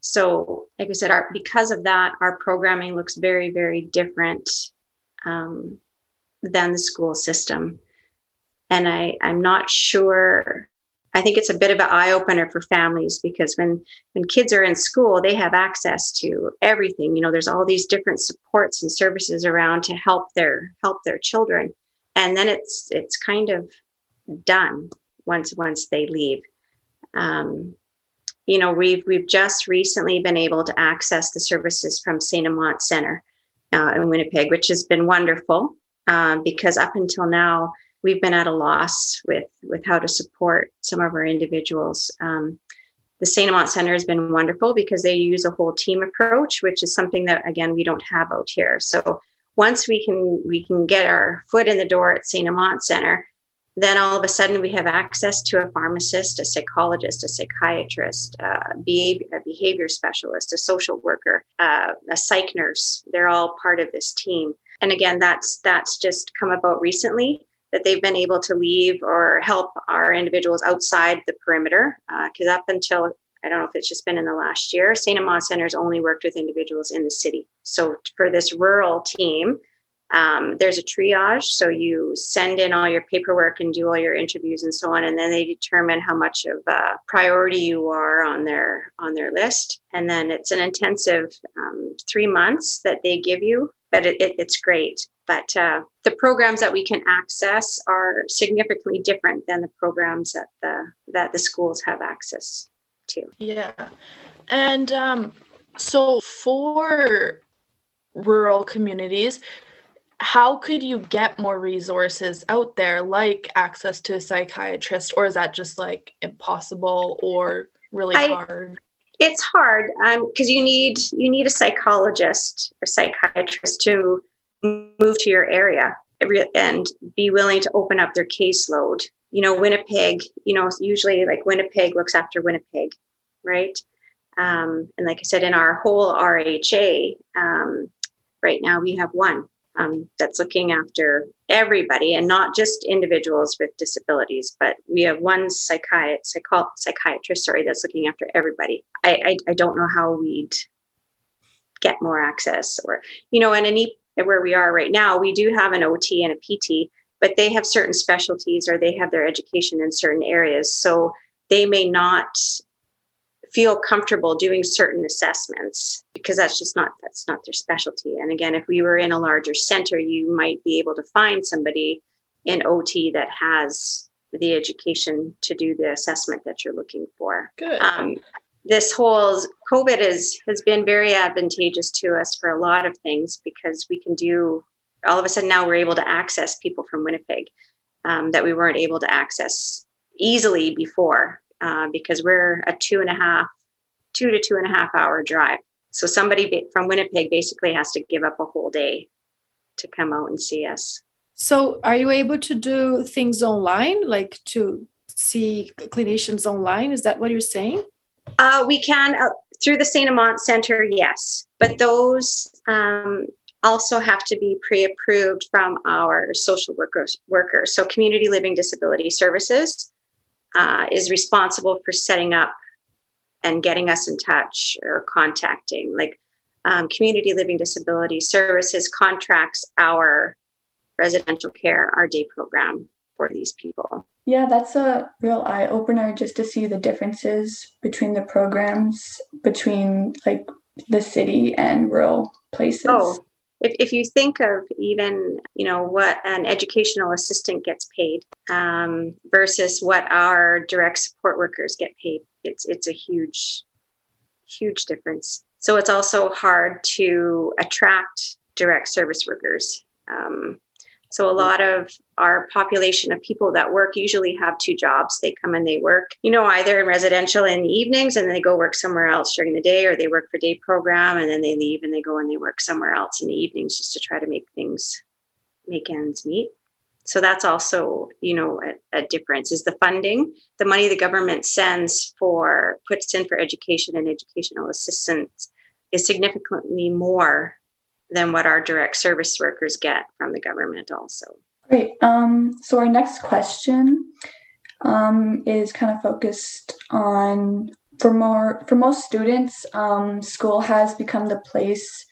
So 0.00 0.68
like 0.78 0.88
i 0.88 0.92
said 0.92 1.10
our, 1.10 1.28
because 1.32 1.70
of 1.70 1.84
that 1.84 2.12
our 2.20 2.36
programming 2.36 2.94
looks 2.94 3.16
very 3.16 3.50
very 3.50 3.82
different 3.82 4.48
um, 5.24 5.78
than 6.42 6.72
the 6.72 6.78
school 6.78 7.14
system. 7.14 7.78
And 8.70 8.88
i 8.88 9.16
i'm 9.22 9.40
not 9.40 9.70
sure 9.70 10.68
I 11.16 11.22
think 11.22 11.38
it's 11.38 11.48
a 11.48 11.56
bit 11.56 11.70
of 11.70 11.80
an 11.80 11.88
eye 11.90 12.12
opener 12.12 12.50
for 12.50 12.60
families 12.60 13.18
because 13.18 13.54
when 13.56 13.82
when 14.12 14.26
kids 14.26 14.52
are 14.52 14.62
in 14.62 14.74
school, 14.74 15.22
they 15.22 15.34
have 15.34 15.54
access 15.54 16.12
to 16.18 16.50
everything. 16.60 17.16
You 17.16 17.22
know, 17.22 17.32
there's 17.32 17.48
all 17.48 17.64
these 17.64 17.86
different 17.86 18.20
supports 18.20 18.82
and 18.82 18.92
services 18.92 19.46
around 19.46 19.82
to 19.84 19.94
help 19.94 20.34
their 20.34 20.74
help 20.84 20.98
their 21.06 21.16
children, 21.16 21.72
and 22.16 22.36
then 22.36 22.48
it's 22.48 22.88
it's 22.90 23.16
kind 23.16 23.48
of 23.48 23.70
done 24.44 24.90
once 25.24 25.54
once 25.56 25.86
they 25.88 26.06
leave. 26.06 26.42
Um, 27.14 27.74
you 28.44 28.58
know, 28.58 28.74
we've 28.74 29.02
we've 29.06 29.26
just 29.26 29.68
recently 29.68 30.20
been 30.20 30.36
able 30.36 30.64
to 30.64 30.78
access 30.78 31.30
the 31.30 31.40
services 31.40 31.98
from 31.98 32.20
Saint 32.20 32.46
Amant 32.46 32.82
Center 32.82 33.24
uh, 33.72 33.92
in 33.96 34.10
Winnipeg, 34.10 34.50
which 34.50 34.68
has 34.68 34.84
been 34.84 35.06
wonderful 35.06 35.76
um, 36.08 36.42
because 36.44 36.76
up 36.76 36.94
until 36.94 37.26
now 37.26 37.72
we've 38.02 38.20
been 38.20 38.34
at 38.34 38.46
a 38.46 38.52
loss 38.52 39.20
with 39.26 39.44
with 39.62 39.84
how 39.84 39.98
to 39.98 40.08
support 40.08 40.72
some 40.80 41.00
of 41.00 41.12
our 41.14 41.24
individuals. 41.24 42.10
Um, 42.20 42.58
the 43.20 43.26
Saint 43.26 43.48
Amant 43.48 43.68
Center 43.68 43.92
has 43.92 44.04
been 44.04 44.30
wonderful 44.30 44.74
because 44.74 45.02
they 45.02 45.14
use 45.14 45.44
a 45.44 45.50
whole 45.50 45.72
team 45.72 46.02
approach, 46.02 46.62
which 46.62 46.82
is 46.82 46.94
something 46.94 47.24
that 47.26 47.48
again 47.48 47.74
we 47.74 47.84
don't 47.84 48.02
have 48.02 48.30
out 48.32 48.48
here. 48.48 48.78
So 48.80 49.20
once 49.56 49.88
we 49.88 50.04
can 50.04 50.42
we 50.46 50.64
can 50.64 50.86
get 50.86 51.06
our 51.06 51.44
foot 51.50 51.68
in 51.68 51.78
the 51.78 51.84
door 51.84 52.12
at 52.12 52.26
Saint 52.26 52.48
Amant 52.48 52.84
Center, 52.84 53.26
then 53.76 53.98
all 53.98 54.18
of 54.18 54.24
a 54.24 54.28
sudden 54.28 54.60
we 54.60 54.70
have 54.72 54.86
access 54.86 55.42
to 55.42 55.62
a 55.62 55.70
pharmacist, 55.70 56.40
a 56.40 56.44
psychologist, 56.44 57.24
a 57.24 57.28
psychiatrist, 57.28 58.36
a 58.40 58.76
behavior 59.44 59.88
specialist, 59.88 60.52
a 60.52 60.58
social 60.58 60.98
worker, 61.00 61.44
a 61.58 62.16
psych 62.16 62.52
nurse. 62.54 63.02
They're 63.12 63.28
all 63.28 63.56
part 63.62 63.80
of 63.80 63.92
this 63.92 64.12
team. 64.12 64.54
And 64.80 64.92
again, 64.92 65.18
that's 65.18 65.58
that's 65.58 65.98
just 65.98 66.32
come 66.38 66.50
about 66.50 66.80
recently 66.80 67.45
that 67.72 67.84
they've 67.84 68.02
been 68.02 68.16
able 68.16 68.40
to 68.40 68.54
leave 68.54 69.02
or 69.02 69.40
help 69.40 69.70
our 69.88 70.12
individuals 70.12 70.62
outside 70.62 71.20
the 71.26 71.34
perimeter. 71.44 71.98
Because 72.08 72.48
uh, 72.48 72.52
up 72.52 72.64
until 72.68 73.12
I 73.44 73.48
don't 73.48 73.60
know 73.60 73.64
if 73.64 73.74
it's 73.74 73.88
just 73.88 74.04
been 74.04 74.18
in 74.18 74.24
the 74.24 74.34
last 74.34 74.72
year, 74.72 74.94
St. 74.94 75.18
Amant 75.18 75.44
Center's 75.44 75.74
only 75.74 76.00
worked 76.00 76.24
with 76.24 76.36
individuals 76.36 76.90
in 76.90 77.04
the 77.04 77.10
city. 77.10 77.46
So 77.62 77.96
for 78.16 78.30
this 78.30 78.52
rural 78.52 79.02
team, 79.02 79.58
um, 80.12 80.56
there's 80.58 80.78
a 80.78 80.82
triage. 80.82 81.44
So 81.44 81.68
you 81.68 82.12
send 82.14 82.60
in 82.60 82.72
all 82.72 82.88
your 82.88 83.02
paperwork 83.02 83.60
and 83.60 83.74
do 83.74 83.88
all 83.88 83.96
your 83.96 84.14
interviews 84.14 84.62
and 84.62 84.74
so 84.74 84.94
on, 84.94 85.04
and 85.04 85.18
then 85.18 85.30
they 85.30 85.44
determine 85.44 86.00
how 86.00 86.16
much 86.16 86.46
of 86.46 86.58
a 86.66 86.96
priority 87.08 87.60
you 87.60 87.88
are 87.88 88.24
on 88.24 88.44
their 88.44 88.92
on 88.98 89.14
their 89.14 89.32
list. 89.32 89.80
And 89.92 90.08
then 90.08 90.30
it's 90.30 90.52
an 90.52 90.60
intensive 90.60 91.32
um, 91.58 91.96
three 92.08 92.26
months 92.26 92.80
that 92.84 93.02
they 93.02 93.18
give 93.18 93.42
you, 93.42 93.70
but 93.90 94.06
it, 94.06 94.20
it, 94.20 94.36
it's 94.38 94.58
great 94.58 95.06
but 95.26 95.56
uh, 95.56 95.82
the 96.04 96.12
programs 96.12 96.60
that 96.60 96.72
we 96.72 96.84
can 96.84 97.02
access 97.08 97.78
are 97.86 98.24
significantly 98.28 99.00
different 99.00 99.44
than 99.46 99.60
the 99.60 99.70
programs 99.78 100.32
that 100.32 100.48
the 100.62 100.92
that 101.12 101.32
the 101.32 101.38
schools 101.38 101.82
have 101.82 102.00
access 102.00 102.68
to. 103.08 103.22
Yeah. 103.38 103.72
And 104.48 104.92
um, 104.92 105.32
so 105.76 106.20
for 106.20 107.40
rural 108.14 108.64
communities 108.64 109.40
how 110.18 110.56
could 110.56 110.82
you 110.82 111.00
get 111.00 111.38
more 111.38 111.60
resources 111.60 112.44
out 112.48 112.74
there 112.76 113.02
like 113.02 113.50
access 113.54 114.00
to 114.00 114.14
a 114.14 114.20
psychiatrist 114.20 115.12
or 115.16 115.26
is 115.26 115.34
that 115.34 115.52
just 115.52 115.78
like 115.78 116.14
impossible 116.22 117.18
or 117.22 117.68
really 117.92 118.16
I, 118.16 118.28
hard? 118.28 118.80
It's 119.18 119.42
hard 119.42 119.90
because 119.98 120.48
um, 120.48 120.54
you 120.54 120.62
need 120.62 120.98
you 121.12 121.30
need 121.30 121.46
a 121.46 121.50
psychologist 121.50 122.72
or 122.82 122.86
psychiatrist 122.86 123.80
to 123.82 124.22
move 124.62 125.18
to 125.18 125.30
your 125.30 125.48
area 125.48 125.96
and 126.54 126.86
be 127.16 127.30
willing 127.30 127.60
to 127.60 127.70
open 127.74 128.00
up 128.00 128.14
their 128.14 128.26
caseload. 128.26 129.02
You 129.30 129.42
know, 129.42 129.58
Winnipeg, 129.58 130.22
you 130.44 130.54
know, 130.54 130.68
usually 130.80 131.26
like 131.26 131.44
Winnipeg 131.44 131.94
looks 131.94 132.14
after 132.14 132.40
Winnipeg, 132.40 132.92
right? 133.44 133.78
Um, 134.38 134.88
and 134.96 135.06
like 135.06 135.18
I 135.18 135.22
said, 135.24 135.42
in 135.42 135.54
our 135.54 135.74
whole 135.74 136.14
RHA, 136.14 137.16
um, 137.36 137.90
right 138.42 138.60
now 138.62 138.80
we 138.80 138.96
have 138.96 139.10
one 139.12 139.46
um, 139.78 140.08
that's 140.18 140.38
looking 140.38 140.72
after 140.72 141.26
everybody 141.48 142.14
and 142.14 142.26
not 142.26 142.54
just 142.54 142.84
individuals 142.84 143.56
with 143.60 143.76
disabilities, 143.76 144.56
but 144.58 144.76
we 144.88 145.02
have 145.02 145.18
one 145.20 145.46
psychiat- 145.46 146.24
psycho- 146.24 146.70
psychiatrist, 146.76 147.44
sorry, 147.44 147.62
that's 147.62 147.84
looking 147.84 148.06
after 148.06 148.28
everybody. 148.34 148.84
I, 149.04 149.20
I, 149.24 149.36
I 149.50 149.54
don't 149.54 149.76
know 149.76 149.88
how 149.88 150.12
we'd 150.12 150.54
get 151.80 152.00
more 152.00 152.20
access 152.20 152.80
or, 152.84 153.02
you 153.30 153.40
know, 153.40 153.52
and 153.52 153.66
any 154.16 154.26
where 154.26 154.42
we 154.42 154.54
are 154.54 154.72
right 154.72 154.90
now, 154.90 155.18
we 155.18 155.32
do 155.32 155.54
have 155.54 155.72
an 155.72 155.82
OT 155.82 156.24
and 156.24 156.32
a 156.32 156.36
PT, 156.36 156.90
but 157.20 157.34
they 157.36 157.52
have 157.52 157.66
certain 157.66 157.92
specialties 157.92 158.68
or 158.68 158.78
they 158.78 158.96
have 158.96 159.10
their 159.10 159.26
education 159.26 159.80
in 159.80 159.92
certain 159.92 160.22
areas. 160.22 160.74
So 160.74 161.12
they 161.48 161.66
may 161.66 161.88
not 161.88 162.36
feel 163.52 163.76
comfortable 163.76 164.34
doing 164.34 164.62
certain 164.62 165.04
assessments 165.04 166.04
because 166.14 166.36
that's 166.36 166.58
just 166.58 166.76
not 166.76 166.90
that's 167.00 167.26
not 167.28 167.38
their 167.46 167.52
specialty 167.52 168.16
and 168.18 168.32
again 168.32 168.54
if 168.54 168.66
we 168.66 168.82
were 168.82 168.98
in 168.98 169.12
a 169.12 169.18
larger 169.18 169.54
center 169.54 169.98
you 169.98 170.34
might 170.34 170.62
be 170.64 170.78
able 170.80 170.94
to 170.94 171.02
find 171.14 171.46
somebody 171.46 172.02
in 172.44 172.60
ot 172.66 173.12
that 173.12 173.28
has 173.30 174.08
the 174.32 174.52
education 174.52 175.34
to 175.40 175.54
do 175.54 175.76
the 175.76 175.92
assessment 175.92 176.42
that 176.44 176.64
you're 176.64 176.74
looking 176.74 177.06
for 177.16 177.52
Good. 177.56 177.80
um, 177.80 178.16
this 178.68 178.92
whole 178.92 179.40
covid 179.72 179.98
is 179.98 180.38
has 180.46 180.62
been 180.62 180.84
very 180.84 181.14
advantageous 181.14 181.90
to 181.90 182.14
us 182.14 182.36
for 182.36 182.50
a 182.50 182.60
lot 182.60 182.86
of 182.86 182.96
things 182.98 183.40
because 183.44 183.86
we 183.88 184.00
can 184.00 184.14
do 184.14 184.64
all 185.06 185.18
of 185.18 185.24
a 185.24 185.28
sudden 185.28 185.48
now 185.48 185.66
we're 185.66 185.74
able 185.74 185.94
to 185.94 186.08
access 186.08 186.58
people 186.58 186.84
from 186.90 187.04
winnipeg 187.04 187.46
um, 188.06 188.30
that 188.30 188.44
we 188.44 188.54
weren't 188.54 188.78
able 188.78 189.00
to 189.00 189.12
access 189.12 189.84
easily 190.18 190.74
before 190.74 191.40
uh, 191.60 191.88
because 191.92 192.22
we're 192.22 192.62
a 192.66 192.74
two 192.78 193.00
and 193.00 193.10
a 193.10 193.14
half, 193.14 193.46
two 194.12 194.30
to 194.30 194.40
two 194.40 194.56
and 194.56 194.66
a 194.66 194.70
half 194.70 194.94
hour 194.94 195.22
drive. 195.22 195.58
So 195.90 196.06
somebody 196.06 196.66
from 196.72 196.88
Winnipeg 196.88 197.30
basically 197.30 197.72
has 197.74 197.90
to 197.92 198.02
give 198.02 198.22
up 198.22 198.38
a 198.38 198.44
whole 198.44 198.70
day 198.70 199.08
to 199.78 199.88
come 199.88 200.12
out 200.12 200.28
and 200.28 200.40
see 200.40 200.66
us. 200.66 201.00
So, 201.38 201.80
are 201.84 201.96
you 201.96 202.10
able 202.10 202.38
to 202.38 202.54
do 202.54 203.04
things 203.04 203.42
online, 203.42 204.08
like 204.08 204.40
to 204.46 204.86
see 205.08 205.70
clinicians 205.78 206.46
online? 206.46 206.92
Is 206.92 207.02
that 207.02 207.18
what 207.18 207.30
you're 207.30 207.40
saying? 207.40 207.84
Uh, 208.38 208.64
we 208.66 208.82
can 208.82 209.14
uh, 209.14 209.30
through 209.62 209.78
the 209.78 209.84
Saint 209.84 210.08
Amant 210.08 210.40
Center, 210.40 210.84
yes, 210.84 211.46
but 211.58 211.78
those 211.78 212.48
um, 212.68 213.26
also 213.62 213.98
have 213.98 214.24
to 214.24 214.38
be 214.38 214.58
pre-approved 214.66 215.46
from 215.50 215.78
our 215.86 216.34
social 216.34 216.74
workers. 216.74 217.16
Workers, 217.28 217.74
so 217.74 217.84
Community 217.84 218.28
Living 218.28 218.54
Disability 218.54 219.10
Services 219.10 219.90
uh, 220.54 220.86
is 220.90 221.10
responsible 221.10 221.80
for 221.84 221.92
setting 221.92 222.34
up 222.34 222.54
and 223.42 223.62
getting 223.62 223.88
us 223.88 224.08
in 224.08 224.16
touch 224.18 224.76
or 224.82 225.04
contacting. 225.08 225.96
Like 225.96 226.18
um, 226.64 226.88
Community 226.88 227.32
Living 227.32 227.56
Disability 227.56 228.20
Services 228.20 228.88
contracts 228.88 229.64
our 229.78 230.36
residential 230.98 231.50
care, 231.50 231.92
our 231.96 232.06
day 232.06 232.26
program 232.34 232.88
for 233.16 233.28
these 233.32 233.52
people. 233.52 234.06
Yeah, 234.24 234.46
that's 234.48 234.74
a 234.76 235.10
real 235.20 235.42
eye 235.46 235.66
opener 235.66 236.12
just 236.12 236.36
to 236.36 236.44
see 236.44 236.66
the 236.66 236.78
differences 236.78 237.66
between 237.82 238.14
the 238.14 238.22
programs 238.22 239.20
between 239.42 240.14
like 240.24 240.48
the 240.88 241.00
city 241.00 241.54
and 241.54 241.90
rural 241.90 242.32
places. 242.52 242.86
Oh, 242.88 243.24
if, 243.60 243.74
if 243.78 243.92
you 243.92 244.04
think 244.04 244.40
of 244.40 244.64
even 244.78 245.38
you 245.54 245.66
know 245.66 245.82
what 245.82 246.18
an 246.24 246.46
educational 246.46 247.12
assistant 247.12 247.64
gets 247.64 247.88
paid 247.96 248.24
um, 248.50 249.14
versus 249.30 249.80
what 249.80 250.10
our 250.10 250.60
direct 250.60 250.98
support 250.98 251.38
workers 251.38 251.76
get 251.78 251.92
paid 252.02 252.20
it's 252.44 252.66
it's 252.66 252.86
a 252.86 252.92
huge 252.92 253.62
huge 254.46 254.84
difference 254.84 255.44
so 255.58 255.76
it's 255.76 255.90
also 255.90 256.28
hard 256.30 256.82
to 256.84 257.52
attract 257.58 258.36
direct 258.54 258.88
service 258.88 259.24
workers 259.26 259.84
um, 260.10 260.58
so 261.16 261.30
a 261.30 261.32
lot 261.32 261.62
of 261.62 261.90
our 262.18 262.46
population 262.52 263.10
of 263.10 263.22
people 263.22 263.50
that 263.50 263.72
work 263.72 263.96
usually 263.96 264.34
have 264.34 264.58
two 264.58 264.76
jobs. 264.76 265.18
They 265.18 265.32
come 265.32 265.54
and 265.54 265.66
they 265.66 265.78
work, 265.78 266.10
you 266.20 266.30
know, 266.30 266.44
either 266.44 266.78
in 266.78 266.86
residential 266.86 267.46
in 267.46 267.62
the 267.62 267.72
evenings 267.72 268.16
and 268.16 268.26
then 268.26 268.34
they 268.34 268.40
go 268.42 268.54
work 268.54 268.74
somewhere 268.74 269.06
else 269.06 269.34
during 269.34 269.54
the 269.54 269.62
day, 269.62 269.86
or 269.86 269.96
they 269.96 270.08
work 270.08 270.30
for 270.30 270.36
day 270.36 270.56
program 270.56 271.16
and 271.16 271.30
then 271.30 271.40
they 271.40 271.56
leave 271.56 271.84
and 271.84 271.94
they 271.94 272.02
go 272.02 272.18
and 272.18 272.30
they 272.30 272.36
work 272.36 272.60
somewhere 272.60 272.92
else 272.92 273.22
in 273.22 273.28
the 273.28 273.34
evenings 273.34 273.78
just 273.78 273.94
to 273.94 273.98
try 273.98 274.20
to 274.20 274.26
make 274.26 274.44
things 274.54 275.02
make 275.66 275.88
ends 275.88 276.26
meet. 276.26 276.50
So 277.04 277.22
that's 277.22 277.46
also, 277.46 278.10
you 278.20 278.34
know, 278.34 278.60
a, 278.92 278.98
a 278.98 279.06
difference 279.06 279.52
is 279.52 279.64
the 279.64 279.78
funding, 279.80 280.34
the 280.58 280.66
money 280.66 280.86
the 280.86 280.98
government 280.98 281.46
sends 281.46 282.12
for 282.18 282.76
puts 282.86 283.14
in 283.14 283.24
for 283.24 283.38
education 283.38 283.96
and 283.96 284.06
educational 284.06 284.68
assistance 284.68 285.50
is 285.92 286.04
significantly 286.04 286.90
more 286.90 287.56
than 288.10 288.32
what 288.32 288.46
our 288.46 288.60
direct 288.60 288.96
service 288.96 289.36
workers 289.40 289.76
get 289.76 290.04
from 290.18 290.32
the 290.32 290.40
government 290.40 290.90
also. 290.90 291.26
Great. 291.68 291.92
Um, 292.02 292.52
so 292.62 292.78
our 292.78 292.88
next 292.88 293.22
question 293.22 294.12
um, 294.82 295.42
is 295.46 295.72
kind 295.72 295.94
of 295.94 296.02
focused 296.02 296.74
on 296.90 297.70
for 297.98 298.12
more 298.12 298.62
for 298.66 298.74
most 298.74 299.04
students, 299.04 299.64
um, 299.72 300.22
school 300.22 300.60
has 300.60 300.94
become 300.94 301.26
the 301.26 301.40
place 301.40 302.04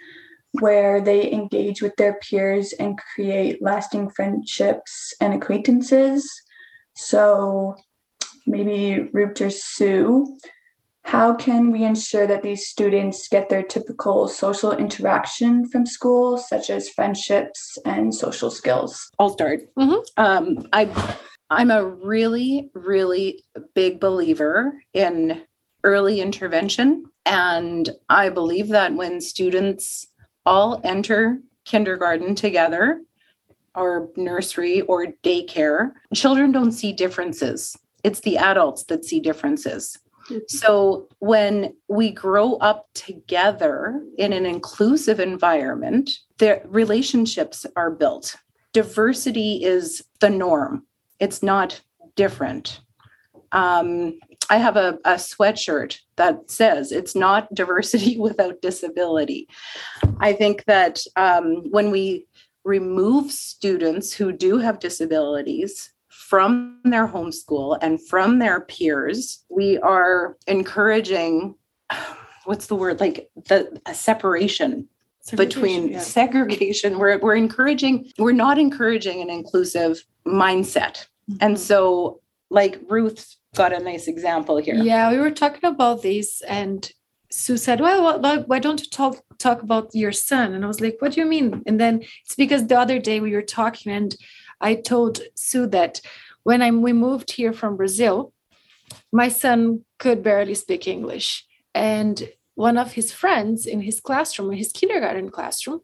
where 0.61 1.01
they 1.01 1.31
engage 1.33 1.83
with 1.83 1.95
their 1.97 2.15
peers 2.15 2.73
and 2.75 2.99
create 3.15 3.63
lasting 3.63 4.09
friendships 4.11 5.13
and 5.21 5.35
acquaintances. 5.35 6.31
So 6.97 7.75
maybe 8.47 9.11
or 9.13 9.51
Sue, 9.51 10.39
how 11.05 11.35
can 11.35 11.71
we 11.71 11.85
ensure 11.85 12.27
that 12.27 12.43
these 12.43 12.67
students 12.67 13.29
get 13.29 13.49
their 13.49 13.63
typical 13.63 14.27
social 14.27 14.73
interaction 14.73 15.69
from 15.69 15.87
school, 15.87 16.39
such 16.39 16.71
as 16.71 16.89
friendships 16.89 17.79
and 17.85 18.15
social 18.15 18.51
skills? 18.51 19.11
I'll 19.19 19.31
start. 19.31 19.61
Mhm. 19.79 20.03
Um, 20.17 20.69
I, 20.73 20.89
I'm 21.51 21.71
a 21.71 21.85
really, 21.85 22.71
really 22.75 23.45
big 23.75 24.01
believer 24.01 24.81
in 24.93 25.43
early 25.85 26.21
intervention. 26.21 27.05
And 27.27 27.91
I 28.09 28.31
believe 28.31 28.69
that 28.69 28.95
when 28.95 29.21
students 29.21 30.07
all 30.47 30.81
enter 30.85 31.39
kindergarten 31.65 32.35
together, 32.35 33.01
or 33.75 34.09
nursery 34.17 34.83
or 34.83 35.07
daycare, 35.23 35.93
children 36.15 36.53
don't 36.53 36.73
see 36.73 36.93
differences. 36.93 37.77
It's 38.05 38.21
the 38.21 38.39
adults 38.39 38.85
that 38.85 39.05
see 39.05 39.21
differences. 39.21 39.99
So 40.49 41.09
when 41.19 41.75
we 41.89 42.11
grow 42.11 42.55
up 42.55 42.89
together 42.95 44.03
in 44.17 44.33
an 44.33 44.47
inclusive 44.47 45.21
environment, 45.21 46.11
the 46.39 46.63
relationships 46.65 47.67
are 47.77 47.91
built. 47.91 48.37
Diversity 48.73 49.63
is 49.65 50.03
the 50.21 50.31
norm. 50.31 50.87
It's 51.21 51.43
not 51.43 51.81
different. 52.17 52.81
Um, 53.53 54.19
I 54.51 54.59
have 54.59 54.77
a, 54.77 54.99
a 55.05 55.15
sweatshirt 55.15 55.99
that 56.17 56.51
says 56.51 56.93
it's 56.93 57.15
not 57.15 57.53
diversity 57.55 58.19
without 58.19 58.61
disability. 58.61 59.49
I 60.19 60.33
think 60.33 60.65
that 60.65 61.01
um, 61.17 61.71
when 61.71 61.91
we 61.91 62.27
remove 62.65 63.31
students 63.31 64.13
who 64.13 64.33
do 64.33 64.59
have 64.59 64.79
disabilities 64.81 65.91
from 66.35 66.81
their 66.83 67.07
homeschool 67.07 67.79
and 67.81 68.05
from 68.09 68.41
their 68.41 68.63
peers, 68.63 69.45
we 69.49 69.79
are 69.79 70.37
encouraging 70.49 71.55
what's 72.45 72.67
the 72.67 72.75
word 72.75 72.99
like 72.99 73.31
the 73.47 73.81
separation 73.93 74.89
between 75.37 75.93
yeah. 75.93 76.01
segregation. 76.01 76.99
We're, 76.99 77.19
we're 77.19 77.37
encouraging, 77.37 78.11
we're 78.19 78.33
not 78.33 78.59
encouraging 78.59 79.23
an 79.23 79.31
inclusive 79.31 80.05
mindset. 80.27 81.07
And 81.41 81.55
mm-hmm. 81.55 81.63
so, 81.63 82.21
like 82.51 82.81
Ruth 82.89 83.37
got 83.55 83.73
a 83.73 83.79
nice 83.79 84.09
example 84.09 84.57
here. 84.57 84.75
Yeah, 84.75 85.13
we 85.13 85.19
were 85.19 85.31
talking 85.31 85.71
about 85.71 86.03
this, 86.03 86.43
and 86.43 86.91
Sue 87.31 87.57
said, 87.57 87.81
"Well, 87.81 88.21
why 88.47 88.59
don't 88.59 88.81
you 88.81 88.91
talk 88.91 89.23
talk 89.39 89.63
about 89.63 89.95
your 89.95 90.13
son?" 90.13 90.53
And 90.53 90.65
I 90.65 90.69
was 90.69 90.81
like, 90.81 90.97
"What 90.99 91.13
do 91.13 91.21
you 91.21 91.27
mean?" 91.27 91.63
And 91.67 91.81
then 91.81 92.03
it's 92.25 92.35
because 92.37 92.67
the 92.67 92.79
other 92.79 92.99
day 92.99 93.21
we 93.21 93.33
were 93.33 93.43
talking, 93.61 93.91
and 93.91 94.15
I 94.61 94.75
told 94.75 95.21
Sue 95.35 95.67
that 95.69 96.01
when 96.43 96.63
I 96.63 96.71
we 96.71 96.93
moved 96.93 97.33
here 97.33 97.53
from 97.53 97.77
Brazil, 97.77 98.33
my 99.13 99.29
son 99.29 99.85
could 99.99 100.23
barely 100.23 100.55
speak 100.55 100.87
English, 100.87 101.47
and 101.75 102.29
one 102.55 102.79
of 102.79 102.93
his 102.93 103.13
friends 103.13 103.67
in 103.67 103.81
his 103.81 104.01
classroom, 104.01 104.53
in 104.53 104.59
his 104.59 104.73
kindergarten 104.73 105.31
classroom, 105.31 105.81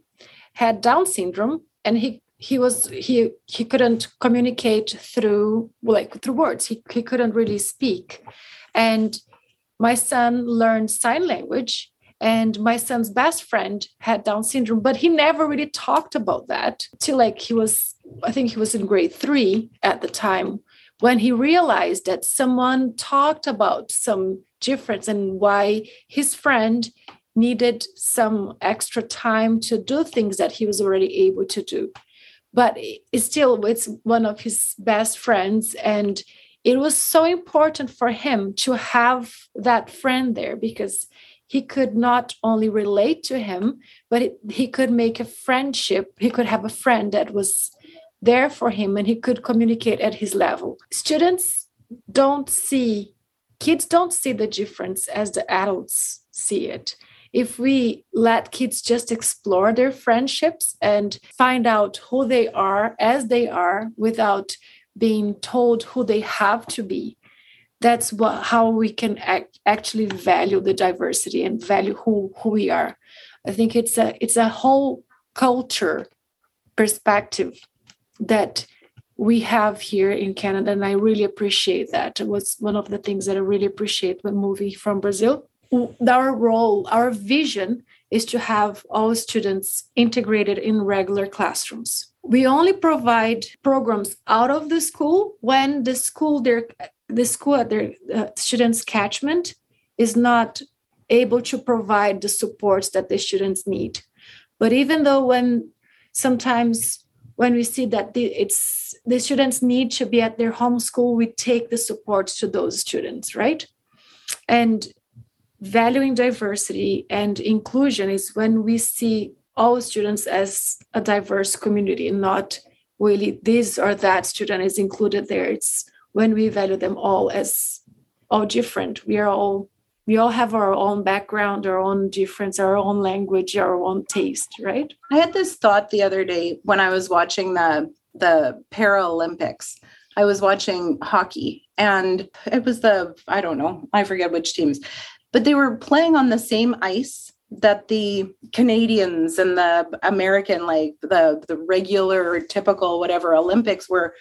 had 0.55 0.81
Down 0.81 1.07
syndrome, 1.07 1.63
and 1.85 1.99
he 1.99 2.23
he 2.37 2.59
was 2.59 2.89
he 2.89 3.31
he 3.47 3.65
couldn't 3.65 4.09
communicate 4.21 4.91
through 4.99 5.71
like 5.83 6.21
through 6.23 6.35
words. 6.35 6.67
He 6.67 6.83
he 6.91 7.03
couldn't 7.03 7.35
really 7.35 7.59
speak, 7.59 8.23
and 8.75 9.19
my 9.79 9.95
son 9.95 10.47
learned 10.47 10.91
sign 10.91 11.27
language 11.27 11.91
and 12.21 12.61
my 12.61 12.77
son's 12.77 13.09
best 13.09 13.45
friend 13.45 13.89
had 14.01 14.23
down 14.25 14.45
syndrome 14.45 14.81
but 14.81 14.97
he 14.97 15.09
never 15.09 15.47
really 15.47 15.67
talked 15.67 16.15
about 16.15 16.47
that 16.49 16.85
till 17.01 17.17
like 17.17 17.39
he 17.39 17.55
was 17.55 17.95
i 18.23 18.33
think 18.33 18.51
he 18.51 18.59
was 18.59 18.75
in 18.75 18.87
grade 18.87 19.13
3 19.13 19.71
at 19.83 20.01
the 20.01 20.09
time 20.09 20.61
when 21.01 21.19
he 21.19 21.33
realized 21.33 22.07
that 22.07 22.25
someone 22.25 22.95
talked 22.95 23.47
about 23.47 23.91
some 23.91 24.43
difference 24.61 25.09
and 25.09 25.41
why 25.41 25.89
his 26.09 26.35
friend 26.35 26.91
needed 27.35 27.87
some 27.97 28.57
extra 28.61 29.03
time 29.03 29.61
to 29.61 29.79
do 29.79 30.05
things 30.05 30.37
that 30.37 30.53
he 30.53 30.67
was 30.67 30.81
already 30.81 31.27
able 31.27 31.47
to 31.47 31.63
do. 31.63 31.91
But 32.53 32.77
it's 32.77 33.25
still 33.25 33.65
it's 33.65 33.89
one 34.03 34.27
of 34.27 34.41
his 34.41 34.75
best 34.79 35.19
friends 35.19 35.75
and 35.75 36.23
it 36.63 36.79
was 36.79 36.97
so 36.97 37.25
important 37.25 37.91
for 37.91 38.11
him 38.11 38.53
to 38.55 38.73
have 38.73 39.33
that 39.55 39.89
friend 39.89 40.35
there 40.35 40.57
because 40.57 41.07
he 41.47 41.63
could 41.63 41.97
not 41.97 42.35
only 42.43 42.69
relate 42.69 43.23
to 43.25 43.39
him 43.39 43.79
but 44.11 44.23
it, 44.23 44.39
he 44.51 44.69
could 44.69 44.91
make 44.91 45.21
a 45.21 45.25
friendship. 45.25 46.13
He 46.19 46.29
could 46.29 46.47
have 46.47 46.65
a 46.65 46.69
friend 46.69 47.13
that 47.13 47.33
was 47.33 47.71
there 48.23 48.51
for 48.51 48.71
him 48.71 48.97
and 48.97 49.07
he 49.07 49.17
could 49.17 49.43
communicate 49.43 50.01
at 50.01 50.15
his 50.15 50.35
level. 50.35 50.79
Students 50.93 51.67
don't 52.11 52.49
see 52.49 53.15
kids 53.59 53.85
don't 53.85 54.13
see 54.13 54.33
the 54.33 54.47
difference 54.47 55.07
as 55.09 55.33
the 55.33 55.51
adults 55.51 56.25
see 56.31 56.69
it. 56.69 56.97
If 57.33 57.59
we 57.59 58.05
let 58.13 58.51
kids 58.51 58.83
just 58.83 59.13
explore 59.13 59.73
their 59.73 59.93
friendships 59.93 60.77
and 60.81 61.19
find 61.37 61.67
out 61.67 61.99
who 62.09 62.27
they 62.27 62.49
are 62.49 62.97
as 62.99 63.29
they 63.29 63.49
are 63.49 63.91
without 63.97 64.57
being 64.97 65.35
told 65.35 65.85
who 65.85 66.05
they 66.05 66.21
have 66.21 66.67
to 66.69 66.83
be 66.83 67.17
that's 67.81 68.13
what 68.13 68.43
how 68.43 68.69
we 68.69 68.93
can 68.93 69.19
act, 69.19 69.59
actually 69.67 70.07
value 70.07 70.61
the 70.61 70.75
diversity 70.75 71.43
and 71.45 71.65
value 71.65 71.95
who 71.95 72.33
who 72.39 72.51
we 72.51 72.71
are. 72.71 72.97
I 73.47 73.53
think 73.53 73.75
it's 73.75 73.97
a 73.97 74.15
it's 74.23 74.37
a 74.37 74.49
whole 74.49 75.05
culture 75.35 76.07
perspective 76.77 77.59
that 78.21 78.67
we 79.17 79.41
have 79.41 79.81
here 79.81 80.11
in 80.11 80.35
canada 80.35 80.71
and 80.71 80.85
i 80.85 80.93
really 80.93 81.25
appreciate 81.25 81.91
that 81.91 82.21
it 82.21 82.29
was 82.29 82.57
one 82.61 82.77
of 82.77 82.89
the 82.89 82.99
things 82.99 83.27
that 83.27 83.37
i 83.37 83.41
really 83.41 83.67
appreciate 83.67 84.19
when 84.23 84.35
moving 84.37 84.73
from 84.73 85.01
brazil 85.01 85.51
our 86.09 86.35
role, 86.35 86.89
our 86.91 87.11
vision 87.11 87.85
is 88.11 88.25
to 88.27 88.39
have 88.39 88.85
all 88.91 89.15
students 89.15 89.85
integrated 89.95 90.59
in 90.59 90.83
regular 90.83 91.27
classrooms. 91.27 92.09
We 92.23 92.47
only 92.47 92.73
provide 92.73 93.47
programs 93.63 94.17
out 94.27 94.51
of 94.51 94.69
the 94.69 94.81
school 94.81 95.37
when 95.41 95.85
the 95.85 95.95
school, 95.95 96.41
their 96.41 96.67
the 97.09 97.25
school 97.25 97.57
at 97.57 97.71
their 97.71 97.93
uh, 98.15 98.27
students' 98.37 98.85
catchment 98.85 99.55
is 99.99 100.17
not 100.17 100.63
able 101.09 101.43
to 101.43 101.59
provide 101.59 102.21
the 102.21 102.29
supports 102.29 102.91
that 102.91 103.09
the 103.09 103.19
students 103.19 103.67
need. 103.67 104.01
But 104.59 104.73
even 104.73 105.03
though 105.05 105.25
when 105.25 105.71
sometimes 106.13 107.05
when 107.41 107.55
we 107.55 107.65
see 107.65 107.87
that 107.87 108.13
the, 108.13 108.27
it's 108.27 108.95
the 109.07 109.19
students 109.19 109.63
need 109.63 109.91
to 109.91 110.05
be 110.05 110.21
at 110.21 110.37
their 110.37 110.51
home 110.51 110.79
school, 110.79 111.17
we 111.17 111.27
take 111.27 111.71
the 111.71 111.79
supports 111.79 112.39
to 112.39 112.47
those 112.47 112.79
students, 112.79 113.35
right? 113.35 113.67
And 114.47 114.87
valuing 115.59 116.15
diversity 116.15 117.07
and 117.09 117.41
inclusion 117.41 118.11
is 118.11 118.35
when 118.35 118.63
we 118.63 118.77
see 118.77 119.33
all 119.57 119.81
students 119.81 120.27
as 120.27 120.77
a 120.93 121.01
diverse 121.01 121.57
community, 121.57 122.11
not 122.11 122.61
really 122.99 123.41
this 123.43 123.79
or 123.79 123.95
that 123.95 124.27
student 124.27 124.63
is 124.63 124.79
included 124.79 125.29
there. 125.29 125.47
It's 125.47 125.87
when 126.13 126.35
we 126.35 126.51
value 126.51 126.77
them 126.77 126.99
all 126.99 127.31
as 127.31 127.81
all 128.31 128.45
different. 128.45 129.07
We 129.07 129.17
are 129.17 129.29
all 129.29 129.71
we 130.07 130.17
all 130.17 130.31
have 130.31 130.55
our 130.55 130.73
own 130.73 131.05
background, 131.05 131.67
our 131.67 131.79
own 131.79 132.11
difference, 132.11 132.59
our 132.59 132.77
own 132.77 133.01
language, 133.01 133.57
our 133.57 133.83
own 133.83 134.05
taste, 134.07 134.49
right? 134.61 134.93
I 135.13 135.19
had 135.19 135.33
this 135.33 135.57
thought 135.57 135.91
the 135.91 136.03
other 136.03 136.25
day 136.25 136.59
when 136.65 136.81
I 136.81 136.91
was 136.91 137.09
watching 137.09 137.55
the 137.55 137.93
the 138.15 138.61
Paralympics. 138.73 139.75
I 140.17 140.25
was 140.25 140.41
watching 140.41 140.99
hockey 141.01 141.69
and 141.79 142.29
it 142.47 142.65
was 142.65 142.81
the 142.81 143.15
I 143.29 143.41
don't 143.41 143.59
know, 143.59 143.89
I 143.93 144.05
forget 144.05 144.33
which 144.33 144.55
teams 144.55 144.81
but 145.33 145.45
they 145.45 145.55
were 145.55 145.77
playing 145.77 146.17
on 146.17 146.31
the 146.31 146.39
same 146.39 146.77
ice 146.83 147.33
that 147.51 147.89
the 147.89 148.33
Canadians 148.53 149.39
and 149.39 149.59
the 149.59 149.87
American, 150.03 150.67
like 150.67 150.95
the 151.03 151.43
the 151.49 151.57
regular, 151.57 152.41
typical, 152.41 153.01
whatever 153.01 153.35
Olympics 153.35 153.89
were 153.89 154.15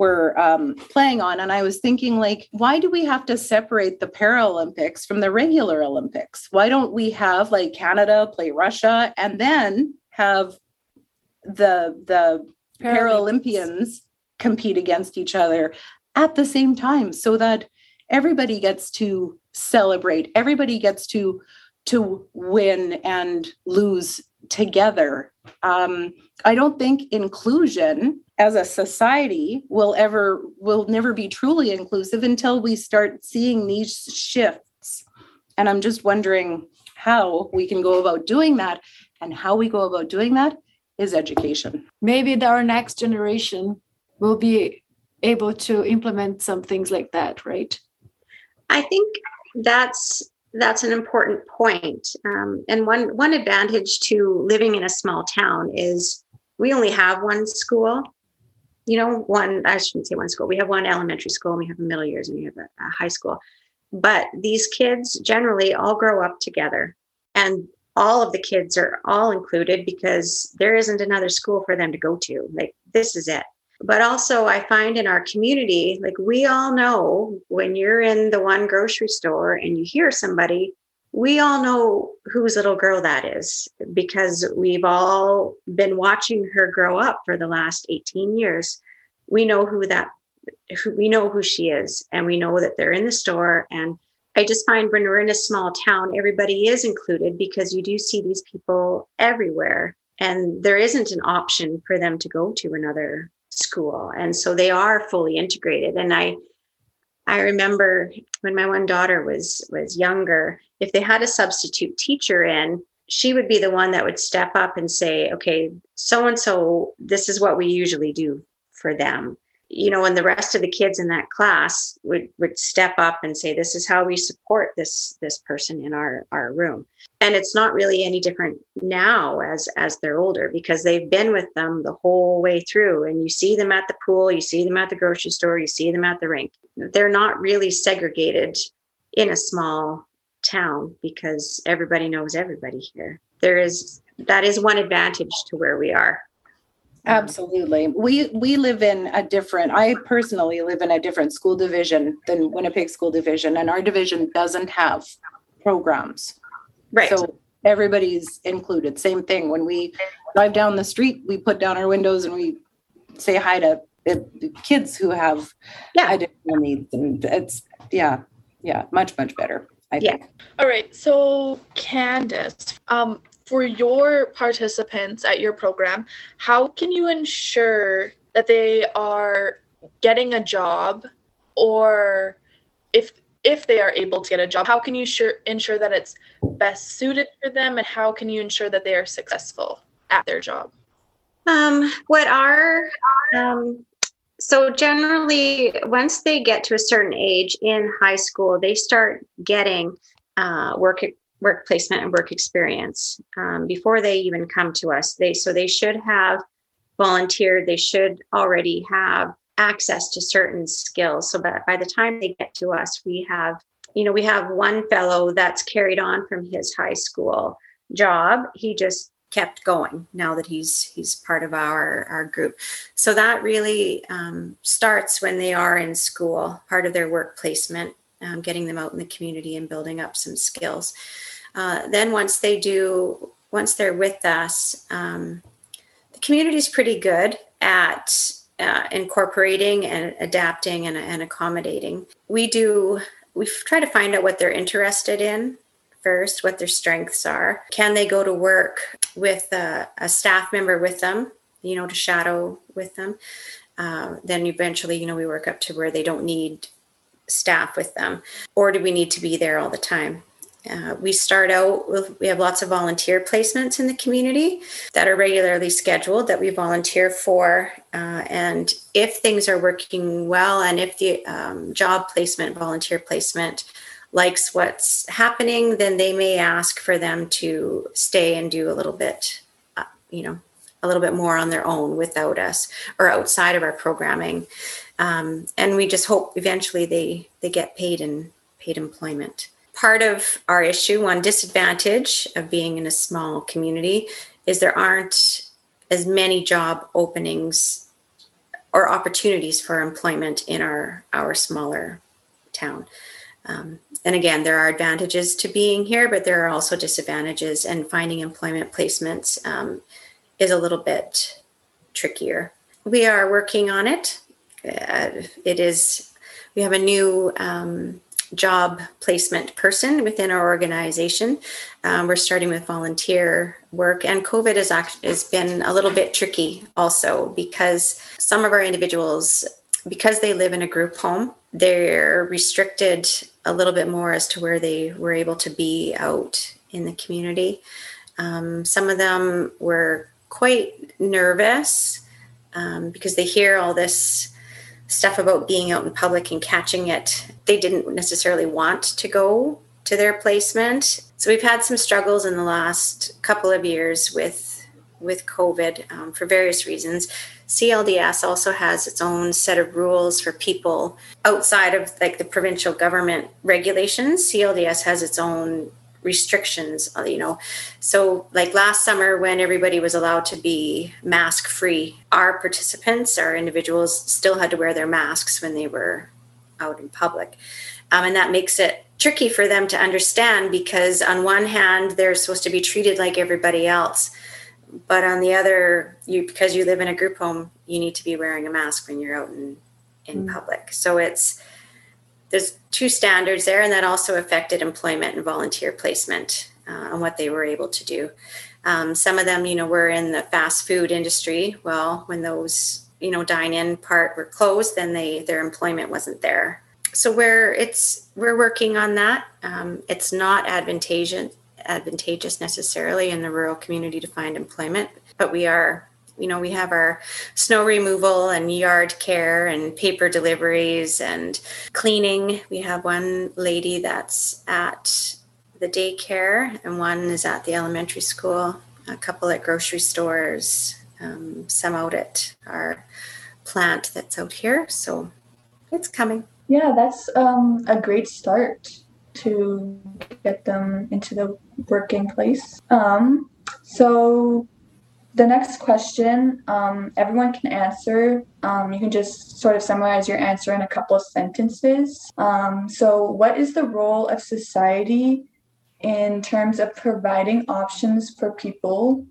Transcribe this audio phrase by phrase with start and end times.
[0.00, 1.38] were um, playing on.
[1.40, 5.30] And I was thinking, like, why do we have to separate the Paralympics from the
[5.30, 6.48] regular Olympics?
[6.50, 10.54] Why don't we have like Canada play Russia and then have
[11.44, 12.44] the the
[12.82, 14.00] Paralympians
[14.38, 15.74] compete against each other
[16.16, 17.68] at the same time so that
[18.08, 21.42] everybody gets to celebrate everybody gets to
[21.84, 25.32] to win and lose together.
[25.62, 26.12] Um,
[26.44, 32.60] i don't think inclusion as a society will ever will never be truly inclusive until
[32.60, 35.04] we start seeing these shifts.
[35.56, 38.80] And i'm just wondering how we can go about doing that
[39.20, 40.56] and how we go about doing that
[40.98, 41.86] is education.
[42.02, 43.80] Maybe our next generation
[44.18, 44.82] will be
[45.22, 47.78] able to implement some things like that right?
[48.68, 49.16] I think
[49.54, 52.08] that's that's an important point.
[52.24, 56.24] Um, and one one advantage to living in a small town is
[56.58, 58.02] we only have one school.
[58.86, 60.48] You know, one I shouldn't say one school.
[60.48, 62.62] We have one elementary school, and we have a middle years, and we have a,
[62.62, 63.38] a high school.
[63.92, 66.96] But these kids generally all grow up together,
[67.34, 71.92] and all of the kids are all included because there isn't another school for them
[71.92, 72.48] to go to.
[72.52, 73.44] Like this is it
[73.82, 78.40] but also i find in our community like we all know when you're in the
[78.40, 80.74] one grocery store and you hear somebody
[81.12, 86.98] we all know whose little girl that is because we've all been watching her grow
[86.98, 88.80] up for the last 18 years.
[89.28, 90.08] We know who that
[90.96, 93.66] we know who she is and we know that they're in the store.
[93.70, 93.98] And
[94.36, 97.98] i just find when we're in a small town everybody is included because you do
[97.98, 103.30] see these people everywhere and there isn't an option for them to go to another
[103.50, 104.12] school.
[104.16, 105.96] And so they are fully integrated.
[105.96, 106.36] And i
[107.26, 112.42] i remember when my one daughter was was younger if they had a substitute teacher
[112.42, 116.38] in she would be the one that would step up and say okay so and
[116.38, 119.36] so this is what we usually do for them
[119.72, 123.20] you know, and the rest of the kids in that class would would step up
[123.22, 126.86] and say, "This is how we support this this person in our our room."
[127.20, 131.46] And it's not really any different now as as they're older because they've been with
[131.54, 133.04] them the whole way through.
[133.04, 135.68] And you see them at the pool, you see them at the grocery store, you
[135.68, 136.52] see them at the rink.
[136.76, 138.58] They're not really segregated
[139.12, 140.08] in a small
[140.42, 143.20] town because everybody knows everybody here.
[143.40, 146.20] There is that is one advantage to where we are
[147.06, 147.88] Absolutely.
[147.88, 152.50] We we live in a different I personally live in a different school division than
[152.50, 155.04] Winnipeg School Division and our division doesn't have
[155.62, 156.38] programs.
[156.92, 157.08] Right.
[157.08, 158.98] So everybody's included.
[158.98, 159.94] Same thing when we
[160.34, 162.58] drive down the street, we put down our windows and we
[163.16, 163.80] say hi to
[164.62, 165.52] kids who have
[165.94, 166.12] yeah.
[166.12, 168.20] additional needs and it's yeah,
[168.62, 169.68] yeah, much much better.
[169.92, 170.12] I Yeah.
[170.12, 170.30] think.
[170.58, 170.94] All right.
[170.94, 176.06] So, Candace, um, for your participants at your program,
[176.38, 179.58] how can you ensure that they are
[180.02, 181.04] getting a job,
[181.56, 182.36] or
[182.92, 183.10] if
[183.42, 186.14] if they are able to get a job, how can you sure, ensure that it's
[186.42, 190.38] best suited for them, and how can you ensure that they are successful at their
[190.38, 190.70] job?
[191.48, 192.88] Um, what are
[193.36, 193.84] um,
[194.38, 199.96] so generally once they get to a certain age in high school, they start getting
[200.36, 201.02] uh, work
[201.40, 205.14] work placement and work experience um, before they even come to us.
[205.14, 206.42] They so they should have
[206.98, 207.66] volunteered.
[207.66, 211.30] They should already have access to certain skills.
[211.30, 213.60] So by, by the time they get to us, we have
[213.94, 217.58] you know we have one fellow that's carried on from his high school
[217.92, 218.46] job.
[218.54, 222.56] He just kept going now that he's he's part of our our group
[222.94, 227.94] so that really um, starts when they are in school part of their work placement
[228.20, 230.92] um, getting them out in the community and building up some skills
[231.54, 235.42] uh, then once they do once they're with us um,
[236.12, 243.00] the community is pretty good at uh, incorporating and adapting and, and accommodating we do
[243.34, 245.56] we try to find out what they're interested in
[246.02, 247.64] first, what their strengths are.
[247.70, 251.32] Can they go to work with a, a staff member with them,
[251.62, 253.18] you know, to shadow with them?
[253.78, 256.68] Uh, then eventually, you know, we work up to where they don't need
[257.28, 258.22] staff with them.
[258.54, 260.22] Or do we need to be there all the time?
[260.68, 264.60] Uh, we start out with, we have lots of volunteer placements in the community
[264.92, 267.72] that are regularly scheduled that we volunteer for.
[267.94, 273.64] Uh, and if things are working well and if the um, job placement, volunteer placement,
[274.12, 278.92] likes what's happening, then they may ask for them to stay and do a little
[278.92, 279.42] bit,
[279.76, 280.38] uh, you know,
[280.82, 282.68] a little bit more on their own without us
[282.98, 284.46] or outside of our programming.
[284.98, 289.48] Um, and we just hope eventually they they get paid in paid employment.
[289.74, 294.08] Part of our issue, one disadvantage of being in a small community,
[294.46, 295.48] is there aren't
[295.90, 297.86] as many job openings
[298.72, 302.00] or opportunities for employment in our our smaller
[302.52, 302.86] town.
[303.46, 307.88] Um, and again, there are advantages to being here, but there are also disadvantages, and
[307.88, 309.82] finding employment placements um,
[310.38, 311.42] is a little bit
[311.94, 312.52] trickier.
[312.84, 314.20] We are working on it.
[314.64, 316.12] Uh, it is,
[316.54, 318.00] we have a new um,
[318.34, 321.38] job placement person within our organization.
[321.84, 326.14] Um, we're starting with volunteer work, and COVID has, act- has been a little bit
[326.14, 329.46] tricky also because some of our individuals,
[329.88, 333.08] because they live in a group home, they're restricted
[333.44, 336.92] a little bit more as to where they were able to be out in the
[336.92, 337.60] community.
[338.18, 342.00] Um, some of them were quite nervous
[342.54, 344.28] um, because they hear all this
[344.90, 347.26] stuff about being out in public and catching it.
[347.46, 351.02] They didn't necessarily want to go to their placement.
[351.16, 354.48] So we've had some struggles in the last couple of years with
[354.98, 357.08] with COVID um, for various reasons.
[357.48, 362.74] CLDS also has its own set of rules for people outside of like the provincial
[362.74, 364.30] government regulations.
[364.30, 367.38] CLDS has its own restrictions, uh, you know.
[367.78, 373.36] So, like last summer, when everybody was allowed to be mask free, our participants, our
[373.36, 376.10] individuals, still had to wear their masks when they were
[376.58, 377.36] out in public.
[377.92, 382.14] Um, and that makes it tricky for them to understand because, on one hand, they're
[382.14, 384.10] supposed to be treated like everybody else
[384.86, 388.04] but on the other you because you live in a group home you need to
[388.04, 389.56] be wearing a mask when you're out in
[390.06, 390.32] in mm.
[390.32, 391.42] public so it's
[392.30, 397.16] there's two standards there and that also affected employment and volunteer placement uh, and what
[397.16, 398.10] they were able to do.
[398.64, 401.56] Um, some of them you know were in the fast food industry.
[401.62, 406.22] Well when those you know dine in part were closed then they their employment wasn't
[406.22, 406.62] there.
[406.92, 409.26] So we're it's we're working on that.
[409.42, 411.34] Um, it's not advantageous
[411.66, 414.88] advantageous necessarily in the rural community to find employment,
[415.18, 415.89] but we are
[416.20, 417.00] you know we have our
[417.34, 421.40] snow removal and yard care and paper deliveries and
[421.72, 422.40] cleaning.
[422.50, 425.16] We have one lady that's at
[425.58, 431.48] the daycare and one is at the elementary school a couple at grocery stores um,
[431.48, 432.84] some out at our
[433.44, 434.66] plant that's out here.
[434.68, 435.10] So
[435.72, 436.24] it's coming.
[436.48, 438.68] Yeah that's um, a great start
[439.14, 439.80] to
[440.22, 442.60] get them into the working place.
[442.70, 443.30] Um,
[443.62, 444.46] so
[445.14, 448.22] the next question, um, everyone can answer.
[448.42, 452.10] Um, you can just sort of summarize your answer in a couple of sentences.
[452.16, 455.24] Um, so, what is the role of society
[455.80, 459.04] in terms of providing options for people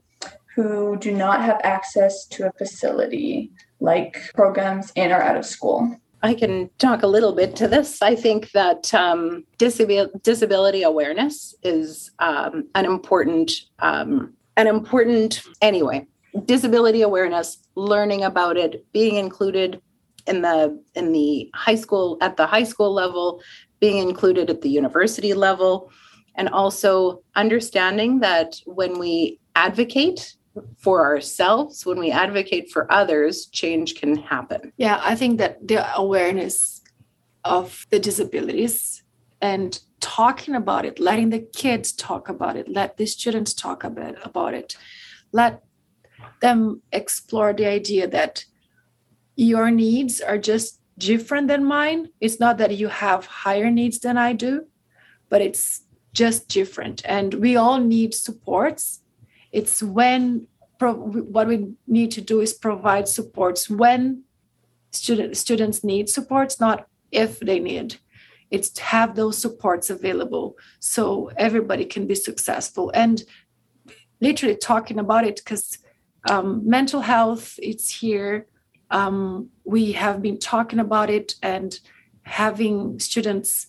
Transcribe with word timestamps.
who 0.55 0.97
do 0.97 1.11
not 1.11 1.41
have 1.41 1.59
access 1.63 2.25
to 2.27 2.47
a 2.47 2.51
facility, 2.53 3.51
like 3.79 4.31
programs 4.33 4.91
in 4.95 5.11
or 5.11 5.21
out 5.21 5.37
of 5.37 5.45
school? 5.45 5.99
I 6.21 6.33
can 6.33 6.69
talk 6.79 7.03
a 7.03 7.07
little 7.07 7.33
bit 7.33 7.55
to 7.57 7.67
this. 7.67 8.01
I 8.01 8.15
think 8.15 8.51
that 8.51 8.93
um, 8.93 9.45
disabil- 9.57 10.21
disability 10.21 10.83
awareness 10.83 11.55
is 11.63 12.11
um, 12.19 12.67
an 12.75 12.85
important, 12.85 13.51
um, 13.79 14.33
an 14.59 14.67
important 14.67 15.41
anyway. 15.61 16.05
Disability 16.45 17.01
awareness, 17.01 17.57
learning 17.75 18.23
about 18.23 18.57
it, 18.57 18.85
being 18.91 19.15
included 19.15 19.81
in 20.27 20.41
the 20.41 20.59
in 20.93 21.11
the 21.11 21.49
high 21.55 21.75
school 21.75 22.17
at 22.21 22.37
the 22.37 22.45
high 22.45 22.65
school 22.65 22.93
level, 22.93 23.41
being 23.79 23.97
included 24.09 24.49
at 24.49 24.61
the 24.61 24.69
university 24.69 25.33
level, 25.33 25.91
and 26.35 26.49
also 26.49 27.23
understanding 27.35 28.19
that 28.19 28.59
when 28.65 28.99
we 28.99 29.39
advocate 29.55 30.35
for 30.77 31.05
ourselves, 31.05 31.85
when 31.85 31.97
we 31.97 32.11
advocate 32.11 32.69
for 32.69 32.91
others, 32.91 33.47
change 33.47 33.95
can 33.95 34.15
happen. 34.17 34.73
Yeah, 34.77 34.99
I 35.03 35.15
think 35.15 35.39
that 35.39 35.65
the 35.65 35.79
awareness 35.97 36.81
of 37.45 37.87
the 37.91 37.99
disabilities 37.99 39.03
and 39.41 39.79
talking 39.99 40.55
about 40.55 40.85
it, 40.85 40.99
letting 40.99 41.29
the 41.29 41.39
kids 41.39 41.91
talk 41.91 42.29
about 42.29 42.55
it, 42.55 42.69
let 42.69 42.97
the 42.97 43.05
students 43.05 43.53
talk 43.53 43.83
about, 43.83 44.15
about 44.25 44.53
it, 44.53 44.75
let 45.31 45.63
them 46.41 46.81
explore 46.91 47.53
the 47.53 47.65
idea 47.65 48.07
that 48.07 48.45
your 49.35 49.71
needs 49.71 50.19
are 50.21 50.37
just 50.37 50.79
different 50.97 51.47
than 51.47 51.63
mine. 51.63 52.09
It's 52.19 52.39
not 52.39 52.57
that 52.57 52.77
you 52.77 52.89
have 52.89 53.25
higher 53.25 53.71
needs 53.71 53.99
than 53.99 54.17
I 54.17 54.33
do, 54.33 54.65
but 55.29 55.41
it's 55.41 55.83
just 56.13 56.47
different. 56.49 57.01
And 57.05 57.35
we 57.35 57.55
all 57.55 57.79
need 57.79 58.13
supports. 58.13 59.01
It's 59.51 59.81
when 59.81 60.47
pro- 60.77 60.93
what 60.93 61.47
we 61.47 61.73
need 61.87 62.11
to 62.11 62.21
do 62.21 62.41
is 62.41 62.53
provide 62.53 63.07
supports 63.07 63.69
when 63.69 64.23
student, 64.91 65.37
students 65.37 65.83
need 65.83 66.09
supports, 66.09 66.59
not 66.59 66.87
if 67.11 67.39
they 67.39 67.59
need. 67.59 67.97
It's 68.51 68.69
to 68.71 68.83
have 68.83 69.15
those 69.15 69.37
supports 69.37 69.89
available 69.89 70.57
so 70.79 71.31
everybody 71.37 71.85
can 71.85 72.07
be 72.07 72.15
successful. 72.15 72.91
And 72.93 73.23
literally 74.21 74.55
talking 74.55 74.99
about 74.99 75.25
it 75.25 75.37
because 75.37 75.77
um, 76.29 76.67
mental 76.67 77.01
health, 77.01 77.59
it's 77.61 77.99
here 77.99 78.47
um, 78.91 79.49
we 79.63 79.91
have 79.93 80.21
been 80.21 80.39
talking 80.39 80.79
about 80.79 81.09
it 81.09 81.35
and 81.41 81.79
having 82.23 82.99
students 82.99 83.67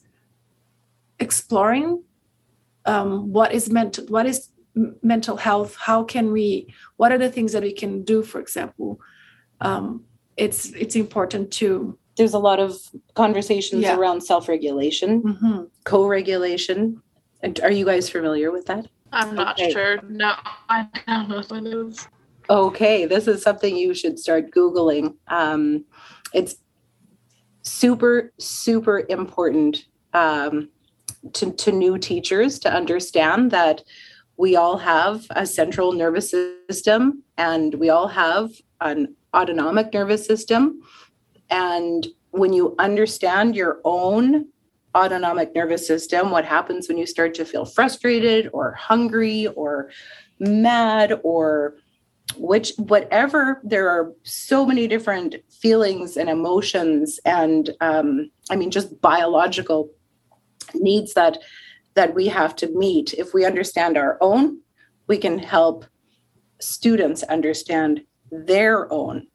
exploring 1.19 2.03
um, 2.87 3.33
what 3.33 3.53
is 3.53 3.71
mental 3.71 4.07
what 4.07 4.27
is 4.27 4.49
mental 5.03 5.37
health 5.37 5.77
how 5.77 6.03
can 6.03 6.33
we 6.33 6.73
what 6.97 7.13
are 7.13 7.19
the 7.19 7.29
things 7.29 7.53
that 7.53 7.63
we 7.63 7.73
can 7.73 8.03
do 8.03 8.23
for 8.23 8.41
example 8.41 8.99
um, 9.61 10.05
it's 10.37 10.71
it's 10.71 10.97
important 10.97 11.51
to 11.51 11.99
there's 12.21 12.35
a 12.35 12.39
lot 12.39 12.61
of 12.61 12.77
conversations 13.15 13.83
Yeah. 13.83 13.97
around 13.97 14.21
self-regulation 14.21 15.23
Mhm. 15.23 15.71
co-regulation 15.85 17.03
And 17.43 17.59
are 17.61 17.71
you 17.73 17.87
guys 17.87 18.11
familiar 18.11 18.51
with 18.53 18.67
that 18.67 18.85
I'm 19.13 19.35
not 19.35 19.59
Okay. 19.59 19.73
sure. 19.73 19.99
No, 20.07 20.35
I 20.69 20.87
don't 21.07 21.29
know 21.31 21.43
what 21.49 21.67
it 21.67 21.75
is. 21.89 22.07
Okay, 22.51 23.07
this 23.07 23.27
is 23.27 23.43
something 23.43 23.75
you 23.75 23.95
should 23.95 24.19
start 24.19 24.51
Googling. 24.51 25.15
Um, 25.29 25.87
it's 26.35 26.57
super, 27.63 28.33
super 28.39 29.07
important 29.09 29.87
um, 30.13 30.69
to, 31.33 31.51
to 31.53 31.73
new 31.73 31.97
teachers 31.97 32.59
to 32.61 32.69
understand 32.81 33.51
that 33.53 33.83
we 34.37 34.55
all 34.55 34.77
have 34.77 35.27
a 35.31 35.47
central 35.47 35.93
nervous 35.93 36.35
system 36.69 37.23
and 37.39 37.75
we 37.77 37.89
all 37.89 38.09
have 38.09 38.51
an 38.83 39.17
autonomic 39.35 39.95
nervous 39.95 40.27
system. 40.27 40.83
And 41.51 42.07
when 42.31 42.53
you 42.53 42.75
understand 42.79 43.57
your 43.57 43.81
own 43.85 44.47
autonomic 44.97 45.55
nervous 45.55 45.87
system, 45.87 46.31
what 46.31 46.45
happens 46.45 46.89
when 46.89 46.99
you 46.99 47.07
start 47.07 47.35
to 47.35 47.45
feel 47.45 47.65
frustrated 47.65 48.51
or 48.53 48.73
hungry 48.73 49.47
or 49.49 49.91
mad 50.39 51.21
or 51.23 51.77
which 52.37 52.73
whatever 52.77 53.61
there 53.65 53.89
are 53.89 54.13
so 54.23 54.65
many 54.65 54.87
different 54.87 55.35
feelings 55.51 56.17
and 56.17 56.31
emotions 56.31 57.19
and 57.25 57.71
um, 57.81 58.31
i 58.51 58.57
mean 58.57 58.71
just 58.71 59.01
biological 59.01 59.91
needs 60.75 61.15
that 61.15 61.39
that 61.95 62.15
we 62.15 62.29
have 62.29 62.55
to 62.55 62.69
meet. 62.69 63.13
If 63.15 63.35
we 63.35 63.45
understand 63.45 63.97
our 63.97 64.17
own 64.21 64.61
we 65.07 65.19
can 65.19 65.41
help 65.41 65.85
students 66.61 67.25
understand 67.25 68.03
their 68.31 68.91
own 68.93 69.27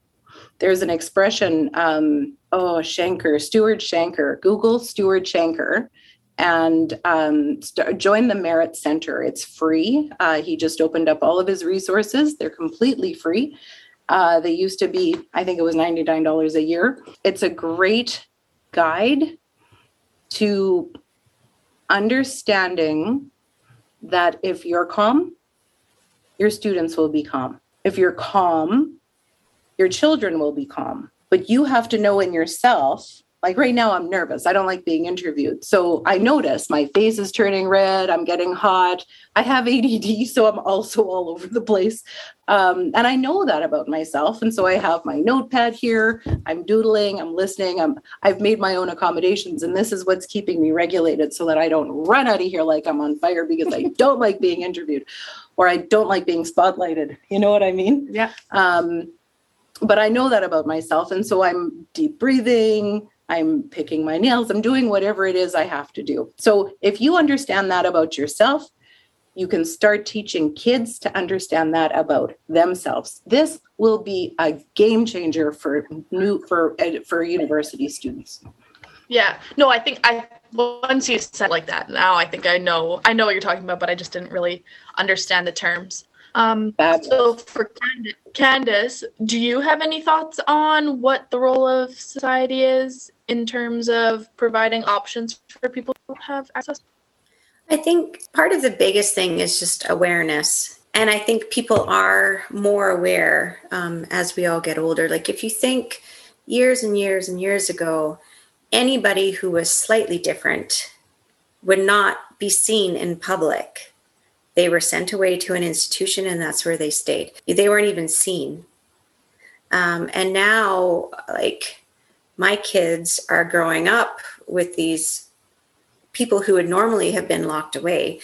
there's 0.60 0.82
an 0.82 0.90
expression 0.90 1.70
um, 1.74 2.36
oh 2.52 2.78
shanker 2.78 3.42
stuart 3.42 3.80
shanker 3.80 4.40
google 4.42 4.80
stuart 4.80 5.24
shanker 5.24 5.90
and 6.38 7.00
um, 7.06 7.62
st- 7.62 7.98
join 7.98 8.28
the 8.28 8.36
MEHRIT 8.36 8.76
Center. 8.76 9.24
It's 9.24 9.46
free. 9.46 10.12
Uh, 10.20 10.42
he 10.42 10.58
just 10.58 10.82
opened 10.82 11.08
up 11.08 11.20
all 11.22 11.40
of 11.40 11.48
his 11.48 11.64
resources. 11.64 12.38
They're 12.38 12.50
completely 12.50 13.14
free. 13.14 13.58
Uh, 14.10 14.40
they 14.40 14.52
used 14.52 14.80
to 14.80 14.88
be, 14.88 15.16
I 15.34 15.44
think 15.44 15.60
it 15.60 15.64
was 15.64 15.76
$99 15.76 16.56
a 16.56 16.62
year. 16.62 17.04
It's 17.24 17.42
a 17.42 17.50
great 17.50 18.26
guide 18.72 19.38
to 20.30 20.92
understanding 21.90 23.32
that 24.02 24.40
if 24.44 24.66
you're 24.66 24.86
calm, 24.86 25.36
your 26.38 26.50
students 26.50 26.98
will 26.98 27.10
be 27.10 27.24
calm. 27.24 27.62
If 27.84 27.98
you're 27.98 28.12
calm, 28.12 28.95
your 29.78 29.90
children 29.90 30.40
will 30.40 30.52
be 30.52 30.66
calm. 30.66 31.12
But 31.30 31.50
you 31.50 31.66
have 31.66 31.90
to 31.90 31.98
know 31.98 32.20
in 32.20 32.34
yourself 32.34 33.22
like 33.46 33.58
right 33.58 33.76
now 33.76 33.92
i'm 33.92 34.10
nervous. 34.10 34.48
I 34.48 34.54
don't 34.54 34.66
like 34.66 34.86
being 34.86 35.06
interviewed. 35.06 35.64
So 35.64 36.02
i 36.08 36.18
notice 36.18 36.68
my 36.68 36.88
face 36.96 37.20
is 37.20 37.32
turning 37.32 37.68
red 37.68 38.10
i'm 38.10 38.26
getting 38.26 38.54
hot. 38.54 39.06
I 39.36 39.44
have 39.44 39.68
ADD 39.68 40.28
so 40.34 40.48
i'm 40.48 40.60
also 40.60 41.04
all 41.04 41.30
over 41.30 41.46
the 41.46 41.62
place. 41.62 42.04
Um, 42.48 42.92
and 42.96 43.06
i 43.08 43.16
know 43.16 43.46
that 43.46 43.62
about 43.62 43.88
myself 43.88 44.42
and 44.42 44.54
so 44.54 44.66
i 44.66 44.74
have 44.74 45.06
my 45.06 45.20
notepad 45.20 45.74
here. 45.74 46.24
I'm 46.48 46.66
doodling 46.66 47.22
i'm 47.22 47.36
listening 47.36 47.80
i'm 47.80 48.00
i've 48.24 48.40
made 48.40 48.60
my 48.60 48.76
own 48.76 48.90
accommodations 48.90 49.64
and 49.64 49.76
this 49.76 49.92
is 49.92 50.06
what's 50.06 50.26
keeping 50.26 50.62
me 50.62 50.72
regulated 50.72 51.34
so 51.34 51.46
that 51.48 51.58
i 51.58 51.68
don't 51.70 51.92
run 52.06 52.28
out 52.28 52.42
of 52.42 52.48
here 52.48 52.64
like 52.64 52.86
i'm 52.88 53.02
on 53.02 53.18
fire 53.20 53.46
because 53.46 53.74
i 53.74 53.84
don't 53.98 54.20
like 54.20 54.40
being 54.40 54.62
interviewed 54.62 55.06
or 55.58 55.68
i 55.68 55.78
don't 55.78 56.08
like 56.08 56.26
being 56.26 56.44
spotlighted. 56.44 57.18
You 57.30 57.40
know 57.40 57.52
what 57.52 57.64
i 57.64 57.72
mean? 57.72 58.08
Yeah. 58.12 58.32
Um, 58.52 59.12
but 59.82 60.00
I 60.00 60.10
know 60.10 60.30
that 60.30 60.44
about 60.44 60.66
myself. 60.68 61.12
And 61.12 61.26
so 61.26 61.44
I'm 61.44 61.88
deep 61.94 62.20
breathing, 62.20 63.08
I'm 63.28 63.64
picking 63.64 64.06
my 64.06 64.18
nails, 64.18 64.50
I'm 64.50 64.62
doing 64.62 64.90
whatever 64.90 65.26
it 65.26 65.36
is 65.36 65.56
I 65.56 65.64
have 65.64 65.92
to 65.94 66.04
do. 66.04 66.32
So 66.38 66.72
if 66.82 67.02
you 67.02 67.18
understand 67.18 67.72
that 67.72 67.86
about 67.86 68.18
yourself, 68.18 68.70
you 69.36 69.48
can 69.48 69.66
start 69.66 70.06
teaching 70.06 70.54
kids 70.54 70.98
to 71.00 71.16
understand 71.16 71.74
that 71.74 71.96
about 71.96 72.34
themselves. 72.48 73.22
This 73.26 73.60
will 73.78 73.98
be 73.98 74.34
a 74.40 74.54
game 74.76 75.06
changer 75.06 75.52
for 75.52 75.86
new 76.12 76.44
for 76.48 76.76
for 77.06 77.22
university 77.22 77.90
students. 77.90 78.44
Yeah. 79.10 79.38
No, 79.58 79.70
I 79.70 79.80
think 79.80 80.00
I 80.04 80.28
once 80.54 81.10
you 81.10 81.20
said 81.20 81.50
like 81.50 81.66
that, 81.68 81.90
now 81.90 82.16
I 82.16 82.26
think 82.26 82.48
I 82.48 82.58
know 82.58 83.02
I 83.04 83.12
know 83.12 83.26
what 83.26 83.34
you're 83.34 83.42
talking 83.42 83.64
about, 83.64 83.80
but 83.80 83.90
I 83.90 83.96
just 83.96 84.14
didn't 84.14 84.32
really 84.32 84.64
understand 84.98 85.46
the 85.46 85.52
terms. 85.52 86.08
Um, 86.36 86.74
Fabulous. 86.74 87.08
so 87.08 87.36
for 87.36 87.66
Cand- 87.66 88.16
Candace, 88.34 89.06
do 89.24 89.40
you 89.40 89.62
have 89.62 89.82
any 89.82 90.02
thoughts 90.02 90.40
on 90.48 91.00
what 91.00 91.32
the 91.32 91.40
role 91.40 91.66
of 91.66 91.92
society 91.92 92.64
is 92.64 93.10
in 93.30 93.46
terms 93.46 93.88
of 93.88 94.28
providing 94.36 94.84
options 94.84 95.40
for 95.48 95.70
people 95.70 95.96
who 96.08 96.16
have 96.22 96.52
access? 96.54 96.82
I 97.70 97.78
think 97.78 98.32
part 98.34 98.52
of 98.52 98.62
the 98.62 98.70
biggest 98.70 99.16
thing 99.16 99.40
is 99.40 99.60
just 99.60 99.90
awareness. 99.90 100.82
And 100.94 101.10
I 101.10 101.20
think 101.20 101.50
people 101.50 101.86
are 101.86 102.44
more 102.52 102.90
aware 102.90 103.60
um, 103.72 104.06
as 104.12 104.36
we 104.36 104.46
all 104.46 104.62
get 104.62 104.78
older. 104.78 105.10
Like, 105.10 105.30
if 105.30 105.42
you 105.44 105.50
think 105.50 106.02
years 106.46 106.84
and 106.84 106.98
years 106.98 107.30
and 107.30 107.40
years 107.40 107.70
ago, 107.70 108.20
anybody 108.72 109.32
who 109.32 109.52
was 109.52 109.72
slightly 109.72 110.18
different 110.18 110.92
would 111.64 111.80
not 111.80 112.18
be 112.40 112.50
seen 112.50 112.96
in 112.96 113.16
public. 113.16 113.94
They 114.56 114.70
were 114.70 114.80
sent 114.80 115.14
away 115.14 115.38
to 115.38 115.54
an 115.54 115.64
institution 115.64 116.26
and 116.26 116.42
that's 116.42 116.66
where 116.66 116.78
they 116.78 116.90
stayed. 116.90 117.32
They 117.48 117.70
weren't 117.70 117.88
even 117.88 118.08
seen. 118.08 118.66
Um, 119.72 120.10
and 120.14 120.32
now, 120.32 121.10
like, 121.28 121.84
my 122.38 122.56
kids 122.56 123.20
are 123.30 123.44
growing 123.44 123.88
up 123.88 124.20
with 124.48 124.76
these 124.76 125.28
people 126.14 126.44
who 126.44 126.54
would 126.54 126.70
normally 126.70 127.12
have 127.12 127.28
been 127.28 127.48
locked 127.48 127.76
away 127.76 128.20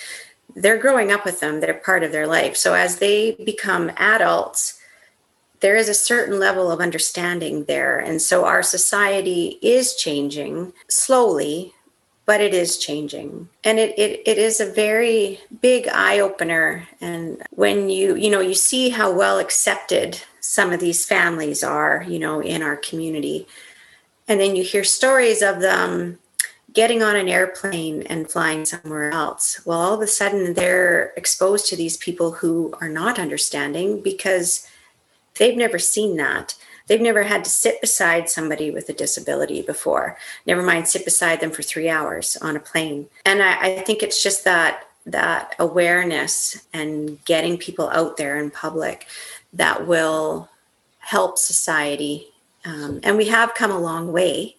they're 0.56 0.78
growing 0.78 1.12
up 1.12 1.26
with 1.26 1.40
them 1.40 1.60
they're 1.60 1.74
part 1.74 2.04
of 2.04 2.12
their 2.12 2.28
life 2.28 2.56
so 2.56 2.74
as 2.74 2.98
they 2.98 3.32
become 3.46 3.92
adults 3.98 4.80
there 5.60 5.76
is 5.76 5.88
a 5.88 5.94
certain 5.94 6.40
level 6.40 6.72
of 6.72 6.80
understanding 6.80 7.66
there 7.66 8.00
and 8.00 8.22
so 8.22 8.46
our 8.46 8.64
society 8.64 9.60
is 9.62 9.96
changing 9.96 10.74
slowly 10.88 11.74
but 12.32 12.40
it 12.40 12.54
is 12.54 12.78
changing 12.78 13.50
and 13.62 13.78
it, 13.78 13.94
it, 14.00 14.22
it 14.26 14.38
is 14.38 14.62
a 14.62 14.72
very 14.72 15.38
big 15.62 15.86
eye-opener 15.90 16.88
and 17.02 17.44
when 17.50 17.90
you 17.90 18.16
you 18.16 18.30
know 18.30 18.40
you 18.40 18.54
see 18.54 18.88
how 18.88 19.12
well 19.12 19.38
accepted 19.38 20.22
some 20.40 20.72
of 20.72 20.80
these 20.80 21.06
families 21.06 21.62
are 21.62 22.06
you 22.08 22.18
know 22.18 22.40
in 22.40 22.64
our 22.64 22.78
community 22.78 23.46
and 24.30 24.40
then 24.40 24.56
you 24.56 24.64
hear 24.64 24.82
stories 24.82 25.42
of 25.42 25.60
them 25.60 26.20
getting 26.72 27.04
on 27.04 27.18
an 27.18 27.28
airplane 27.28 28.04
and 28.04 28.32
flying 28.32 28.64
somewhere 28.64 29.12
else. 29.12 29.60
Well, 29.66 29.78
all 29.78 29.96
of 29.96 30.00
a 30.00 30.08
sudden 30.08 30.54
they're 30.54 31.12
exposed 31.18 31.66
to 31.68 31.76
these 31.76 31.98
people 31.98 32.32
who 32.32 32.74
are 32.80 32.88
not 32.88 33.20
understanding 33.20 34.02
because 34.02 34.66
they've 35.38 35.58
never 35.58 35.78
seen 35.78 36.16
that. 36.16 36.56
They've 36.92 37.00
never 37.00 37.24
had 37.24 37.46
to 37.46 37.50
sit 37.50 37.80
beside 37.80 38.30
somebody 38.30 38.70
with 38.70 38.90
a 38.90 38.94
disability 38.94 39.62
before, 39.62 40.18
never 40.46 40.62
mind 40.62 40.90
sit 40.90 41.06
beside 41.06 41.40
them 41.40 41.52
for 41.52 41.62
three 41.64 41.88
hours 41.88 42.36
on 42.42 42.58
a 42.58 42.60
plane. 42.60 43.08
And 43.26 43.42
I, 43.42 43.62
I 43.62 43.80
think 43.80 44.04
it's 44.04 44.22
just 44.22 44.44
that 44.44 44.90
that 45.06 45.56
awareness 45.58 46.68
and 46.74 47.24
getting 47.24 47.58
people 47.58 47.90
out 47.92 48.18
there 48.18 48.38
in 48.38 48.52
public 48.52 49.08
that 49.54 49.88
will 49.88 50.50
help 51.00 51.38
society. 51.38 52.28
Um, 52.66 53.00
and 53.04 53.16
we 53.16 53.30
have 53.30 53.54
come 53.54 53.72
a 53.72 53.80
long 53.80 54.12
way 54.12 54.58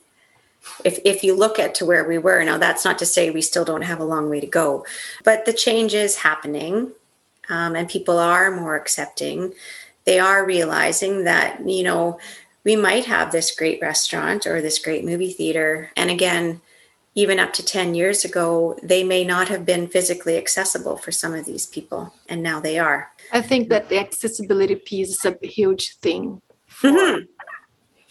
if 0.86 1.00
if 1.04 1.22
you 1.22 1.34
look 1.34 1.58
at 1.58 1.74
to 1.74 1.84
where 1.84 2.08
we 2.08 2.16
were 2.16 2.42
now 2.44 2.56
that's 2.56 2.86
not 2.86 2.98
to 3.00 3.04
say 3.04 3.28
we 3.28 3.42
still 3.42 3.66
don't 3.66 3.82
have 3.82 4.00
a 4.00 4.04
long 4.04 4.30
way 4.30 4.40
to 4.40 4.46
go 4.46 4.86
but 5.22 5.44
the 5.44 5.52
change 5.52 5.92
is 5.92 6.16
happening 6.16 6.92
um, 7.48 7.74
and 7.74 7.88
people 7.88 8.18
are 8.18 8.50
more 8.50 8.76
accepting 8.76 9.52
they 10.04 10.18
are 10.18 10.46
realizing 10.46 11.24
that 11.24 11.66
you 11.68 11.82
know 11.82 12.18
we 12.64 12.76
might 12.76 13.06
have 13.06 13.32
this 13.32 13.54
great 13.54 13.80
restaurant 13.82 14.46
or 14.46 14.60
this 14.60 14.78
great 14.78 15.04
movie 15.04 15.32
theater 15.32 15.90
and 15.96 16.10
again 16.10 16.60
even 17.14 17.38
up 17.38 17.52
to 17.52 17.64
10 17.64 17.94
years 17.94 18.24
ago 18.24 18.78
they 18.82 19.04
may 19.04 19.24
not 19.24 19.48
have 19.48 19.66
been 19.66 19.86
physically 19.86 20.36
accessible 20.36 20.96
for 20.96 21.12
some 21.12 21.34
of 21.34 21.44
these 21.44 21.66
people 21.66 22.14
and 22.28 22.42
now 22.42 22.60
they 22.60 22.78
are 22.78 23.12
i 23.32 23.40
think 23.40 23.68
that 23.68 23.88
the 23.88 23.98
accessibility 23.98 24.76
piece 24.76 25.10
is 25.10 25.24
a 25.24 25.46
huge 25.46 25.96
thing 25.96 26.40
for 26.66 26.90
mm-hmm 26.90 27.24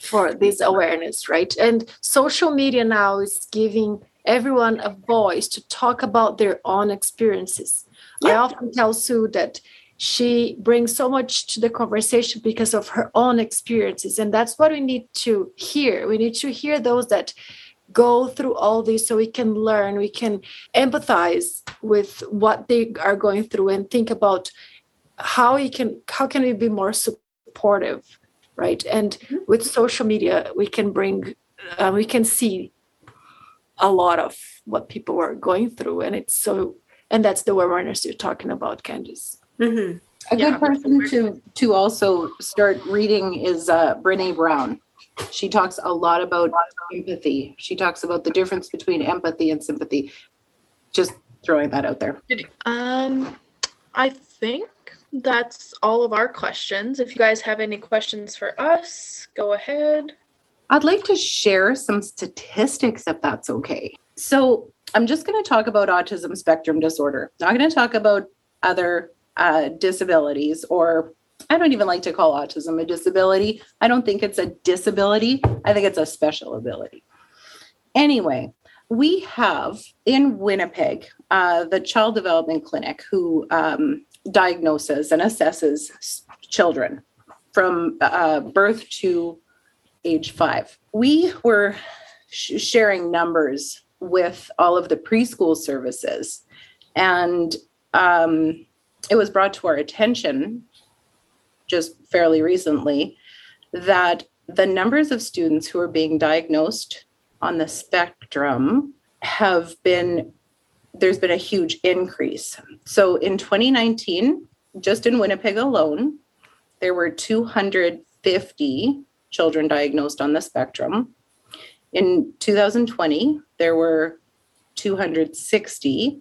for 0.01 0.33
this 0.33 0.61
awareness, 0.61 1.29
right? 1.29 1.55
And 1.57 1.85
social 2.01 2.51
media 2.51 2.83
now 2.83 3.19
is 3.19 3.47
giving 3.51 4.01
everyone 4.25 4.79
a 4.79 4.95
voice 5.07 5.47
to 5.49 5.67
talk 5.67 6.01
about 6.01 6.37
their 6.37 6.59
own 6.65 6.89
experiences. 6.89 7.85
Yeah. 8.21 8.31
I 8.31 8.35
often 8.37 8.71
tell 8.71 8.93
Sue 8.93 9.27
that 9.29 9.61
she 10.03 10.55
brings 10.57 10.95
so 10.95 11.07
much 11.07 11.45
to 11.45 11.59
the 11.59 11.69
conversation 11.69 12.41
because 12.43 12.73
of 12.73 12.87
her 12.87 13.11
own 13.13 13.37
experiences. 13.37 14.17
And 14.17 14.33
that's 14.33 14.57
what 14.57 14.71
we 14.71 14.79
need 14.79 15.07
to 15.25 15.51
hear. 15.55 16.07
We 16.07 16.17
need 16.17 16.33
to 16.37 16.51
hear 16.51 16.79
those 16.79 17.05
that 17.09 17.35
go 17.93 18.27
through 18.27 18.55
all 18.55 18.81
this 18.81 19.05
so 19.05 19.15
we 19.15 19.27
can 19.27 19.53
learn, 19.53 19.97
we 19.97 20.09
can 20.09 20.41
empathize 20.73 21.61
with 21.83 22.23
what 22.31 22.67
they 22.67 22.93
are 22.99 23.15
going 23.15 23.43
through 23.43 23.69
and 23.69 23.91
think 23.91 24.09
about 24.09 24.49
how 25.19 25.53
we 25.53 25.69
can 25.69 26.01
how 26.09 26.25
can 26.25 26.41
we 26.41 26.53
be 26.53 26.67
more 26.67 26.93
supportive 26.93 28.17
right 28.55 28.83
and 28.85 29.19
mm-hmm. 29.19 29.35
with 29.47 29.63
social 29.63 30.03
media 30.03 30.51
we 30.55 30.65
can 30.65 30.91
bring 30.91 31.35
uh, 31.77 31.91
we 31.93 32.05
can 32.05 32.23
see 32.23 32.71
a 33.77 33.91
lot 33.91 34.17
of 34.17 34.35
what 34.65 34.89
people 34.89 35.19
are 35.19 35.35
going 35.35 35.69
through 35.69 36.01
and 36.01 36.15
it's 36.15 36.33
so 36.33 36.75
and 37.11 37.23
that's 37.23 37.43
the 37.43 37.51
awareness 37.51 38.03
you're 38.03 38.15
talking 38.15 38.49
about 38.49 38.81
candice 38.81 39.40
mm-hmm. 39.61 39.97
a 40.31 40.37
yeah. 40.37 40.51
good 40.51 40.59
person 40.59 41.09
to 41.09 41.41
to 41.53 41.73
also 41.73 42.29
start 42.39 42.83
reading 42.85 43.35
is 43.35 43.69
uh 43.69 43.95
brene 43.95 44.35
brown 44.35 44.79
she 45.29 45.49
talks 45.49 45.79
a 45.83 45.93
lot 45.93 46.21
about 46.21 46.51
empathy 46.93 47.55
she 47.57 47.75
talks 47.75 48.03
about 48.03 48.23
the 48.23 48.31
difference 48.31 48.69
between 48.69 49.01
empathy 49.01 49.51
and 49.51 49.63
sympathy 49.63 50.11
just 50.91 51.13
throwing 51.43 51.69
that 51.69 51.85
out 51.85 51.99
there 51.99 52.21
um 52.65 53.35
i 53.95 54.09
think 54.09 54.69
that's 55.13 55.73
all 55.83 56.03
of 56.03 56.13
our 56.13 56.27
questions. 56.27 56.99
If 56.99 57.09
you 57.09 57.17
guys 57.17 57.41
have 57.41 57.59
any 57.59 57.77
questions 57.77 58.35
for 58.35 58.59
us, 58.59 59.27
go 59.35 59.53
ahead. 59.53 60.13
I'd 60.69 60.83
like 60.85 61.03
to 61.05 61.15
share 61.15 61.75
some 61.75 62.01
statistics 62.01 63.03
if 63.07 63.21
that's 63.21 63.49
okay. 63.49 63.93
So, 64.15 64.71
I'm 64.93 65.07
just 65.07 65.25
going 65.25 65.41
to 65.41 65.47
talk 65.47 65.67
about 65.67 65.87
autism 65.87 66.35
spectrum 66.35 66.79
disorder. 66.79 67.31
Not 67.39 67.57
going 67.57 67.69
to 67.69 67.73
talk 67.73 67.93
about 67.93 68.25
other 68.61 69.11
uh, 69.37 69.69
disabilities, 69.69 70.63
or 70.65 71.13
I 71.49 71.57
don't 71.57 71.73
even 71.73 71.87
like 71.87 72.03
to 72.03 72.13
call 72.13 72.33
autism 72.33 72.81
a 72.81 72.85
disability. 72.85 73.61
I 73.79 73.87
don't 73.87 74.05
think 74.05 74.23
it's 74.23 74.37
a 74.37 74.47
disability, 74.63 75.41
I 75.65 75.73
think 75.73 75.85
it's 75.85 75.97
a 75.97 76.05
special 76.05 76.55
ability. 76.55 77.03
Anyway, 77.95 78.53
we 78.89 79.21
have 79.21 79.81
in 80.05 80.37
Winnipeg 80.37 81.07
uh, 81.29 81.63
the 81.65 81.79
Child 81.79 82.15
Development 82.15 82.63
Clinic, 82.63 83.03
who 83.09 83.47
um, 83.49 84.05
diagnoses 84.29 85.11
and 85.11 85.21
assesses 85.21 86.23
children 86.41 87.01
from 87.53 87.97
uh, 88.01 88.41
birth 88.41 88.89
to 88.89 89.39
age 90.03 90.31
five. 90.31 90.77
We 90.93 91.33
were 91.43 91.75
sh- 92.29 92.61
sharing 92.61 93.11
numbers 93.11 93.81
with 93.99 94.49
all 94.57 94.77
of 94.77 94.89
the 94.89 94.97
preschool 94.97 95.55
services, 95.55 96.43
and 96.95 97.55
um, 97.93 98.65
it 99.09 99.15
was 99.15 99.29
brought 99.29 99.53
to 99.53 99.67
our 99.67 99.75
attention 99.75 100.63
just 101.67 101.95
fairly 102.11 102.41
recently 102.41 103.17
that 103.73 104.23
the 104.47 104.65
numbers 104.65 105.11
of 105.11 105.21
students 105.21 105.67
who 105.67 105.79
are 105.79 105.87
being 105.87 106.17
diagnosed 106.17 107.05
on 107.41 107.57
the 107.57 107.67
spectrum 107.67 108.93
have 109.21 109.81
been 109.83 110.33
there's 110.93 111.19
been 111.19 111.31
a 111.31 111.37
huge 111.37 111.77
increase. 111.83 112.59
So 112.85 113.15
in 113.15 113.37
2019, 113.37 114.45
just 114.81 115.05
in 115.05 115.19
Winnipeg 115.19 115.55
alone, 115.55 116.19
there 116.81 116.93
were 116.93 117.09
250 117.09 119.03
children 119.29 119.67
diagnosed 119.69 120.19
on 120.19 120.33
the 120.33 120.41
spectrum. 120.41 121.15
In 121.93 122.33
2020, 122.39 123.39
there 123.57 123.75
were 123.75 124.19
260. 124.75 126.19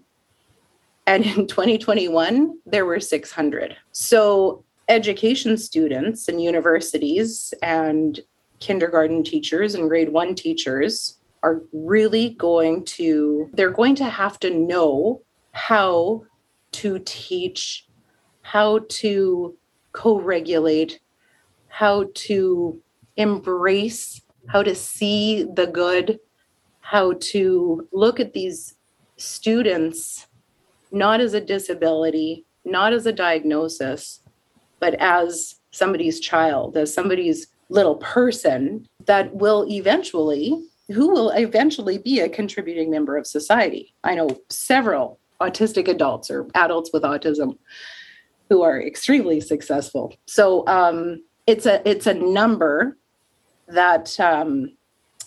And 1.11 1.27
in 1.27 1.47
2021, 1.49 2.57
there 2.67 2.87
were 2.87 3.01
600. 3.01 3.77
So, 3.91 4.65
education 4.89 5.57
students 5.57 6.29
and 6.29 6.41
universities 6.41 7.53
and 7.63 8.21
kindergarten 8.61 9.25
teachers 9.25 9.75
and 9.75 9.89
grade 9.89 10.13
one 10.13 10.35
teachers 10.35 11.19
are 11.43 11.63
really 11.73 12.31
going 12.31 12.85
to 12.85 13.49
they're 13.55 13.71
going 13.71 13.95
to 13.95 14.05
have 14.05 14.39
to 14.41 14.51
know 14.51 15.23
how 15.53 16.25
to 16.73 16.99
teach 17.05 17.87
how 18.43 18.81
to 18.89 19.57
co-regulate 19.93 21.01
how 21.69 22.11
to 22.15 22.83
embrace 23.17 24.21
how 24.49 24.63
to 24.63 24.75
see 24.75 25.47
the 25.55 25.69
good 25.69 26.19
how 26.81 27.15
to 27.21 27.89
look 27.93 28.19
at 28.19 28.35
these 28.35 28.75
students 29.17 30.27
not 30.91 31.21
as 31.21 31.35
a 31.35 31.41
disability 31.41 32.45
not 32.65 32.93
as 32.93 33.07
a 33.07 33.13
diagnosis 33.13 34.21
but 34.79 34.95
as 34.95 35.57
somebody's 35.71 36.21
child 36.21 36.77
as 36.77 36.93
somebody's 36.93 37.47
little 37.69 37.97
person 37.97 38.87
that 39.07 39.35
will 39.35 39.65
eventually 39.71 40.61
who 40.93 41.09
will 41.09 41.31
eventually 41.31 41.99
be 41.99 42.21
a 42.21 42.29
contributing 42.29 42.91
member 42.91 43.17
of 43.17 43.27
society. 43.27 43.95
I 44.05 44.15
know 44.15 44.41
several 44.49 45.19
autistic 45.41 45.89
adults 45.89 46.31
or 46.31 46.49
adults 46.55 46.91
with 46.93 47.03
autism 47.03 47.57
who 48.49 48.63
are 48.63 48.83
extremely 48.83 49.41
successful. 49.41 50.15
So 50.27 50.67
um, 50.67 51.23
it's 51.47 51.67
a 51.67 51.89
it's 51.89 52.07
a 52.07 52.15
number 52.15 52.97
that 53.69 54.19
um, 54.19 54.77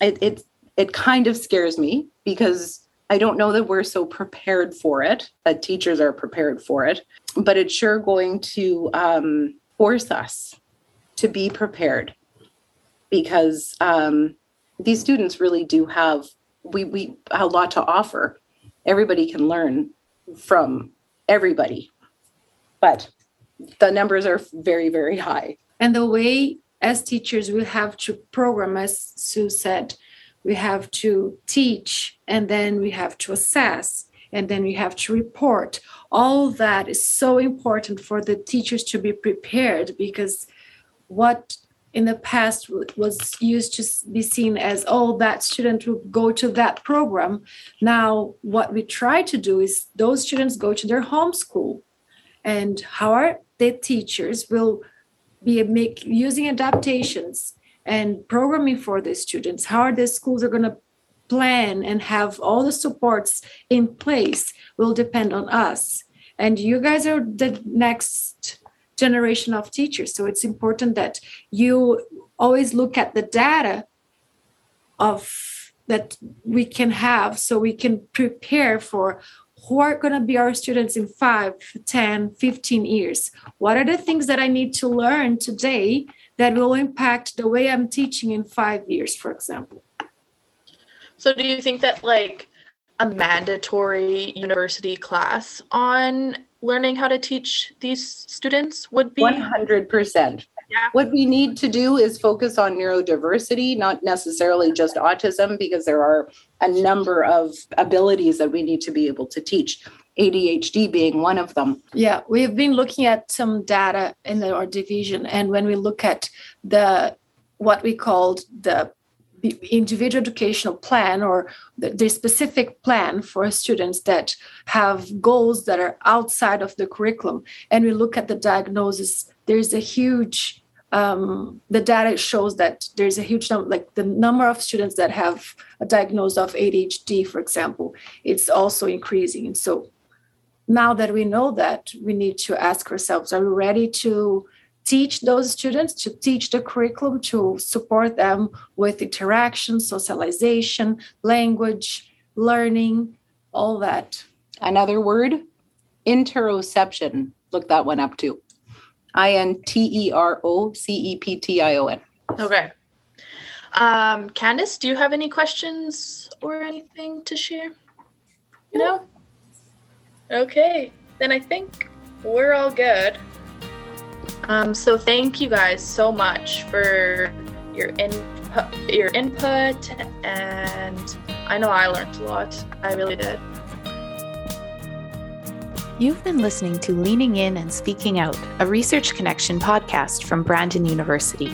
it, 0.01 0.17
it 0.21 0.43
it 0.75 0.93
kind 0.93 1.27
of 1.27 1.37
scares 1.37 1.77
me 1.77 2.07
because 2.25 2.82
I 3.13 3.19
don't 3.19 3.37
know 3.37 3.51
that 3.51 3.67
we're 3.67 3.83
so 3.83 4.07
prepared 4.07 4.73
for 4.73 5.03
it. 5.03 5.29
That 5.45 5.61
teachers 5.61 5.99
are 5.99 6.11
prepared 6.11 6.63
for 6.63 6.87
it, 6.87 7.01
but 7.35 7.57
it's 7.57 7.71
sure 7.71 7.99
going 7.99 8.39
to 8.55 8.89
um, 8.95 9.59
force 9.77 10.09
us 10.09 10.55
to 11.17 11.27
be 11.27 11.47
prepared 11.51 12.15
because 13.11 13.75
um, 13.79 14.35
these 14.79 14.99
students 14.99 15.39
really 15.39 15.63
do 15.63 15.85
have 15.85 16.25
we 16.63 16.85
we 16.85 17.15
a 17.29 17.45
lot 17.45 17.69
to 17.71 17.85
offer. 17.85 18.41
Everybody 18.83 19.31
can 19.31 19.47
learn 19.47 19.91
from 20.35 20.89
everybody, 21.29 21.91
but 22.81 23.11
the 23.79 23.91
numbers 23.91 24.25
are 24.25 24.41
very 24.53 24.89
very 24.89 25.19
high. 25.19 25.57
And 25.79 25.95
the 25.95 26.07
way 26.07 26.57
as 26.81 27.03
teachers 27.03 27.51
we 27.51 27.63
have 27.63 27.95
to 27.97 28.15
program, 28.31 28.75
as 28.75 29.13
Sue 29.15 29.51
said, 29.51 29.93
we 30.43 30.55
have 30.55 30.91
to 30.91 31.37
teach, 31.47 32.19
and 32.27 32.49
then 32.49 32.79
we 32.79 32.91
have 32.91 33.17
to 33.19 33.31
assess, 33.31 34.05
and 34.31 34.49
then 34.49 34.63
we 34.63 34.73
have 34.73 34.95
to 34.95 35.13
report. 35.13 35.79
All 36.11 36.49
that 36.51 36.87
is 36.87 37.07
so 37.07 37.37
important 37.37 37.99
for 37.99 38.21
the 38.21 38.35
teachers 38.35 38.83
to 38.85 38.99
be 38.99 39.13
prepared 39.13 39.95
because 39.97 40.47
what 41.07 41.57
in 41.93 42.05
the 42.05 42.15
past 42.15 42.69
was 42.97 43.35
used 43.39 43.75
to 43.75 44.11
be 44.11 44.21
seen 44.21 44.57
as 44.57 44.83
oh 44.87 45.15
that 45.19 45.43
student 45.43 45.85
will 45.85 46.01
go 46.09 46.31
to 46.31 46.47
that 46.49 46.83
program. 46.83 47.43
Now 47.81 48.33
what 48.41 48.73
we 48.73 48.81
try 48.81 49.21
to 49.21 49.37
do 49.37 49.59
is 49.59 49.85
those 49.95 50.23
students 50.23 50.57
go 50.57 50.73
to 50.73 50.87
their 50.87 51.01
home 51.01 51.33
school. 51.33 51.83
And 52.43 52.81
how 52.81 53.13
are 53.13 53.39
the 53.59 53.71
teachers 53.71 54.49
will 54.49 54.81
be 55.43 55.61
make, 55.63 56.03
using 56.03 56.49
adaptations 56.49 57.53
and 57.85 58.27
programming 58.27 58.77
for 58.77 59.01
the 59.01 59.15
students, 59.15 59.65
how 59.65 59.81
are 59.81 59.91
the 59.93 60.07
schools 60.07 60.43
are 60.43 60.49
going 60.49 60.63
to 60.63 60.77
plan 61.27 61.83
and 61.83 62.01
have 62.01 62.39
all 62.39 62.63
the 62.63 62.71
supports 62.71 63.41
in 63.69 63.95
place 63.95 64.53
will 64.77 64.93
depend 64.93 65.33
on 65.33 65.49
us. 65.49 66.03
And 66.37 66.59
you 66.59 66.79
guys 66.79 67.07
are 67.07 67.21
the 67.21 67.61
next 67.65 68.59
generation 68.97 69.53
of 69.53 69.71
teachers. 69.71 70.13
So 70.13 70.25
it's 70.25 70.43
important 70.43 70.95
that 70.95 71.19
you 71.49 72.05
always 72.37 72.73
look 72.73 72.97
at 72.97 73.13
the 73.13 73.21
data 73.21 73.87
of 74.99 75.31
that 75.87 76.17
we 76.43 76.65
can 76.65 76.91
have 76.91 77.39
so 77.39 77.59
we 77.59 77.73
can 77.73 78.07
prepare 78.13 78.79
for 78.79 79.21
who 79.67 79.79
are 79.79 79.97
going 79.97 80.13
to 80.13 80.19
be 80.19 80.37
our 80.37 80.53
students 80.53 80.95
in 80.95 81.07
5 81.07 81.53
10 81.85 82.35
15 82.35 82.85
years 82.85 83.31
what 83.57 83.75
are 83.75 83.83
the 83.83 83.97
things 83.97 84.27
that 84.27 84.39
i 84.39 84.47
need 84.47 84.73
to 84.73 84.87
learn 84.87 85.37
today 85.37 86.05
that 86.37 86.53
will 86.55 86.73
impact 86.73 87.37
the 87.37 87.47
way 87.47 87.69
i'm 87.69 87.87
teaching 87.87 88.31
in 88.31 88.43
5 88.43 88.89
years 88.89 89.15
for 89.15 89.31
example. 89.31 89.83
So 91.17 91.33
do 91.33 91.43
you 91.45 91.61
think 91.61 91.81
that 91.81 92.03
like 92.03 92.49
a 92.99 93.09
mandatory 93.09 94.31
university 94.35 94.95
class 94.97 95.61
on 95.71 96.37
learning 96.61 96.95
how 96.95 97.07
to 97.07 97.19
teach 97.19 97.73
these 97.79 98.07
students 98.07 98.91
would 98.91 99.13
be? 99.13 99.21
100% 99.21 100.45
Yeah. 100.69 100.89
what 100.93 101.11
we 101.11 101.25
need 101.25 101.55
to 101.57 101.67
do 101.67 101.97
is 101.97 102.17
focus 102.19 102.57
on 102.57 102.75
neurodiversity 102.75 103.77
not 103.77 104.01
necessarily 104.03 104.71
just 104.71 104.95
autism 104.95 105.57
because 105.59 105.85
there 105.85 106.01
are 106.01 106.29
a 106.61 106.67
number 106.67 107.23
of 107.23 107.53
abilities 107.77 108.37
that 108.39 108.51
we 108.51 108.63
need 108.63 108.81
to 108.81 108.91
be 108.91 109.07
able 109.07 109.27
to 109.27 109.41
teach 109.41 109.71
adhd 110.19 110.91
being 110.91 111.21
one 111.21 111.37
of 111.37 111.53
them 111.53 111.81
Yeah, 111.93 112.21
we've 112.29 112.55
been 112.55 112.73
looking 112.73 113.05
at 113.05 113.31
some 113.31 113.65
data 113.65 114.15
in 114.25 114.43
our 114.43 114.65
division, 114.65 115.25
and 115.25 115.49
when 115.49 115.65
we 115.65 115.75
look 115.75 116.03
at 116.03 116.29
the 116.63 117.15
what 117.57 117.81
we 117.83 117.95
called 117.95 118.41
the 118.61 118.91
individual 119.71 120.21
educational 120.21 120.75
plan 120.75 121.21
or 121.21 121.47
the, 121.77 121.89
the 121.89 122.09
specific 122.09 122.81
plan 122.81 123.21
for 123.21 123.49
students 123.51 124.01
that 124.01 124.35
have 124.65 125.21
goals 125.21 125.65
that 125.65 125.79
are 125.79 125.97
outside 126.05 126.61
of 126.61 126.75
the 126.77 126.87
curriculum, 126.87 127.43
and 127.69 127.83
we 127.83 127.91
look 127.91 128.15
at 128.17 128.27
the 128.27 128.35
diagnosis, 128.35 129.29
there's 129.45 129.73
a 129.73 129.79
huge 129.79 130.63
um, 130.93 131.59
the 131.71 131.81
data 131.81 132.15
shows 132.17 132.57
that 132.57 132.87
there's 132.97 133.17
a 133.17 133.23
huge 133.23 133.49
number, 133.49 133.67
like 133.67 133.95
the 133.95 134.03
number 134.03 134.47
of 134.47 134.61
students 134.61 134.93
that 134.95 135.09
have 135.09 135.55
a 135.79 135.87
diagnosis 135.87 136.37
of 136.37 136.53
ADHD, 136.53 137.25
for 137.25 137.39
example, 137.39 137.95
it's 138.23 138.47
also 138.47 138.85
increasing. 138.85 139.47
And 139.47 139.57
so 139.57 139.89
now 140.67 140.93
that 140.93 141.13
we 141.13 141.25
know 141.25 141.51
that, 141.51 141.93
we 142.01 142.13
need 142.13 142.37
to 142.39 142.61
ask 142.61 142.91
ourselves 142.91 143.33
are 143.33 143.41
we 143.41 143.47
ready 143.47 143.87
to 143.87 144.45
teach 144.85 145.21
those 145.21 145.51
students, 145.51 145.93
to 145.93 146.09
teach 146.09 146.49
the 146.49 146.61
curriculum, 146.61 147.21
to 147.21 147.57
support 147.57 148.17
them 148.17 148.49
with 148.75 149.01
interaction, 149.01 149.79
socialization, 149.79 150.99
language, 151.23 152.13
learning, 152.35 153.17
all 153.53 153.79
that? 153.79 154.23
another 154.63 154.99
word 154.99 155.41
interoception 156.07 157.31
look 157.51 157.67
that 157.67 157.85
one 157.85 157.99
up 157.99 158.17
too 158.17 158.41
I 159.13 159.33
N 159.33 159.61
T 159.61 160.07
E 160.07 160.11
R 160.11 160.41
O 160.43 160.73
C 160.73 160.93
E 160.93 161.17
P 161.17 161.35
T 161.35 161.61
I 161.61 161.75
O 161.75 161.85
N. 161.85 162.01
Okay. 162.39 162.71
Um, 163.73 164.29
Candice, 164.31 164.79
do 164.79 164.87
you 164.87 164.95
have 164.95 165.13
any 165.13 165.29
questions 165.29 166.31
or 166.41 166.63
anything 166.63 167.23
to 167.25 167.37
share? 167.37 167.71
No? 168.73 169.05
Okay. 170.33 170.91
Then 171.19 171.31
I 171.31 171.39
think 171.39 171.89
we're 172.23 172.53
all 172.53 172.71
good. 172.71 173.17
Um, 174.45 174.73
so 174.73 174.97
thank 174.97 175.39
you 175.39 175.47
guys 175.47 175.85
so 175.85 176.11
much 176.11 176.63
for 176.63 177.31
your 177.73 177.89
input 177.89 178.33
your 178.87 179.07
input 179.13 179.91
and 180.23 181.17
I 181.47 181.57
know 181.57 181.69
I 181.69 181.87
learned 181.87 182.15
a 182.17 182.23
lot. 182.23 182.65
I 182.83 182.93
really 182.93 183.15
did. 183.15 183.39
You've 185.99 186.23
been 186.23 186.39
listening 186.39 186.79
to 186.79 186.93
Leaning 186.93 187.37
In 187.37 187.57
and 187.57 187.71
Speaking 187.71 188.19
Out, 188.19 188.37
a 188.59 188.65
Research 188.65 189.15
Connection 189.15 189.59
podcast 189.59 190.23
from 190.25 190.43
Brandon 190.43 190.85
University. 190.85 191.53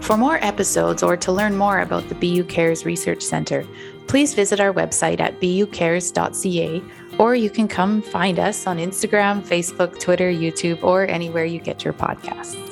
For 0.00 0.16
more 0.16 0.38
episodes 0.42 1.02
or 1.02 1.16
to 1.16 1.32
learn 1.32 1.56
more 1.56 1.80
about 1.80 2.08
the 2.08 2.14
BU 2.14 2.44
Cares 2.44 2.86
Research 2.86 3.22
Centre, 3.22 3.66
please 4.06 4.34
visit 4.34 4.60
our 4.60 4.72
website 4.72 5.20
at 5.20 5.40
bucares.ca 5.40 6.82
or 7.18 7.34
you 7.34 7.50
can 7.50 7.68
come 7.68 8.00
find 8.00 8.38
us 8.38 8.66
on 8.66 8.78
Instagram, 8.78 9.42
Facebook, 9.42 10.00
Twitter, 10.00 10.30
YouTube, 10.30 10.82
or 10.82 11.06
anywhere 11.06 11.44
you 11.44 11.58
get 11.58 11.84
your 11.84 11.92
podcasts. 11.92 12.67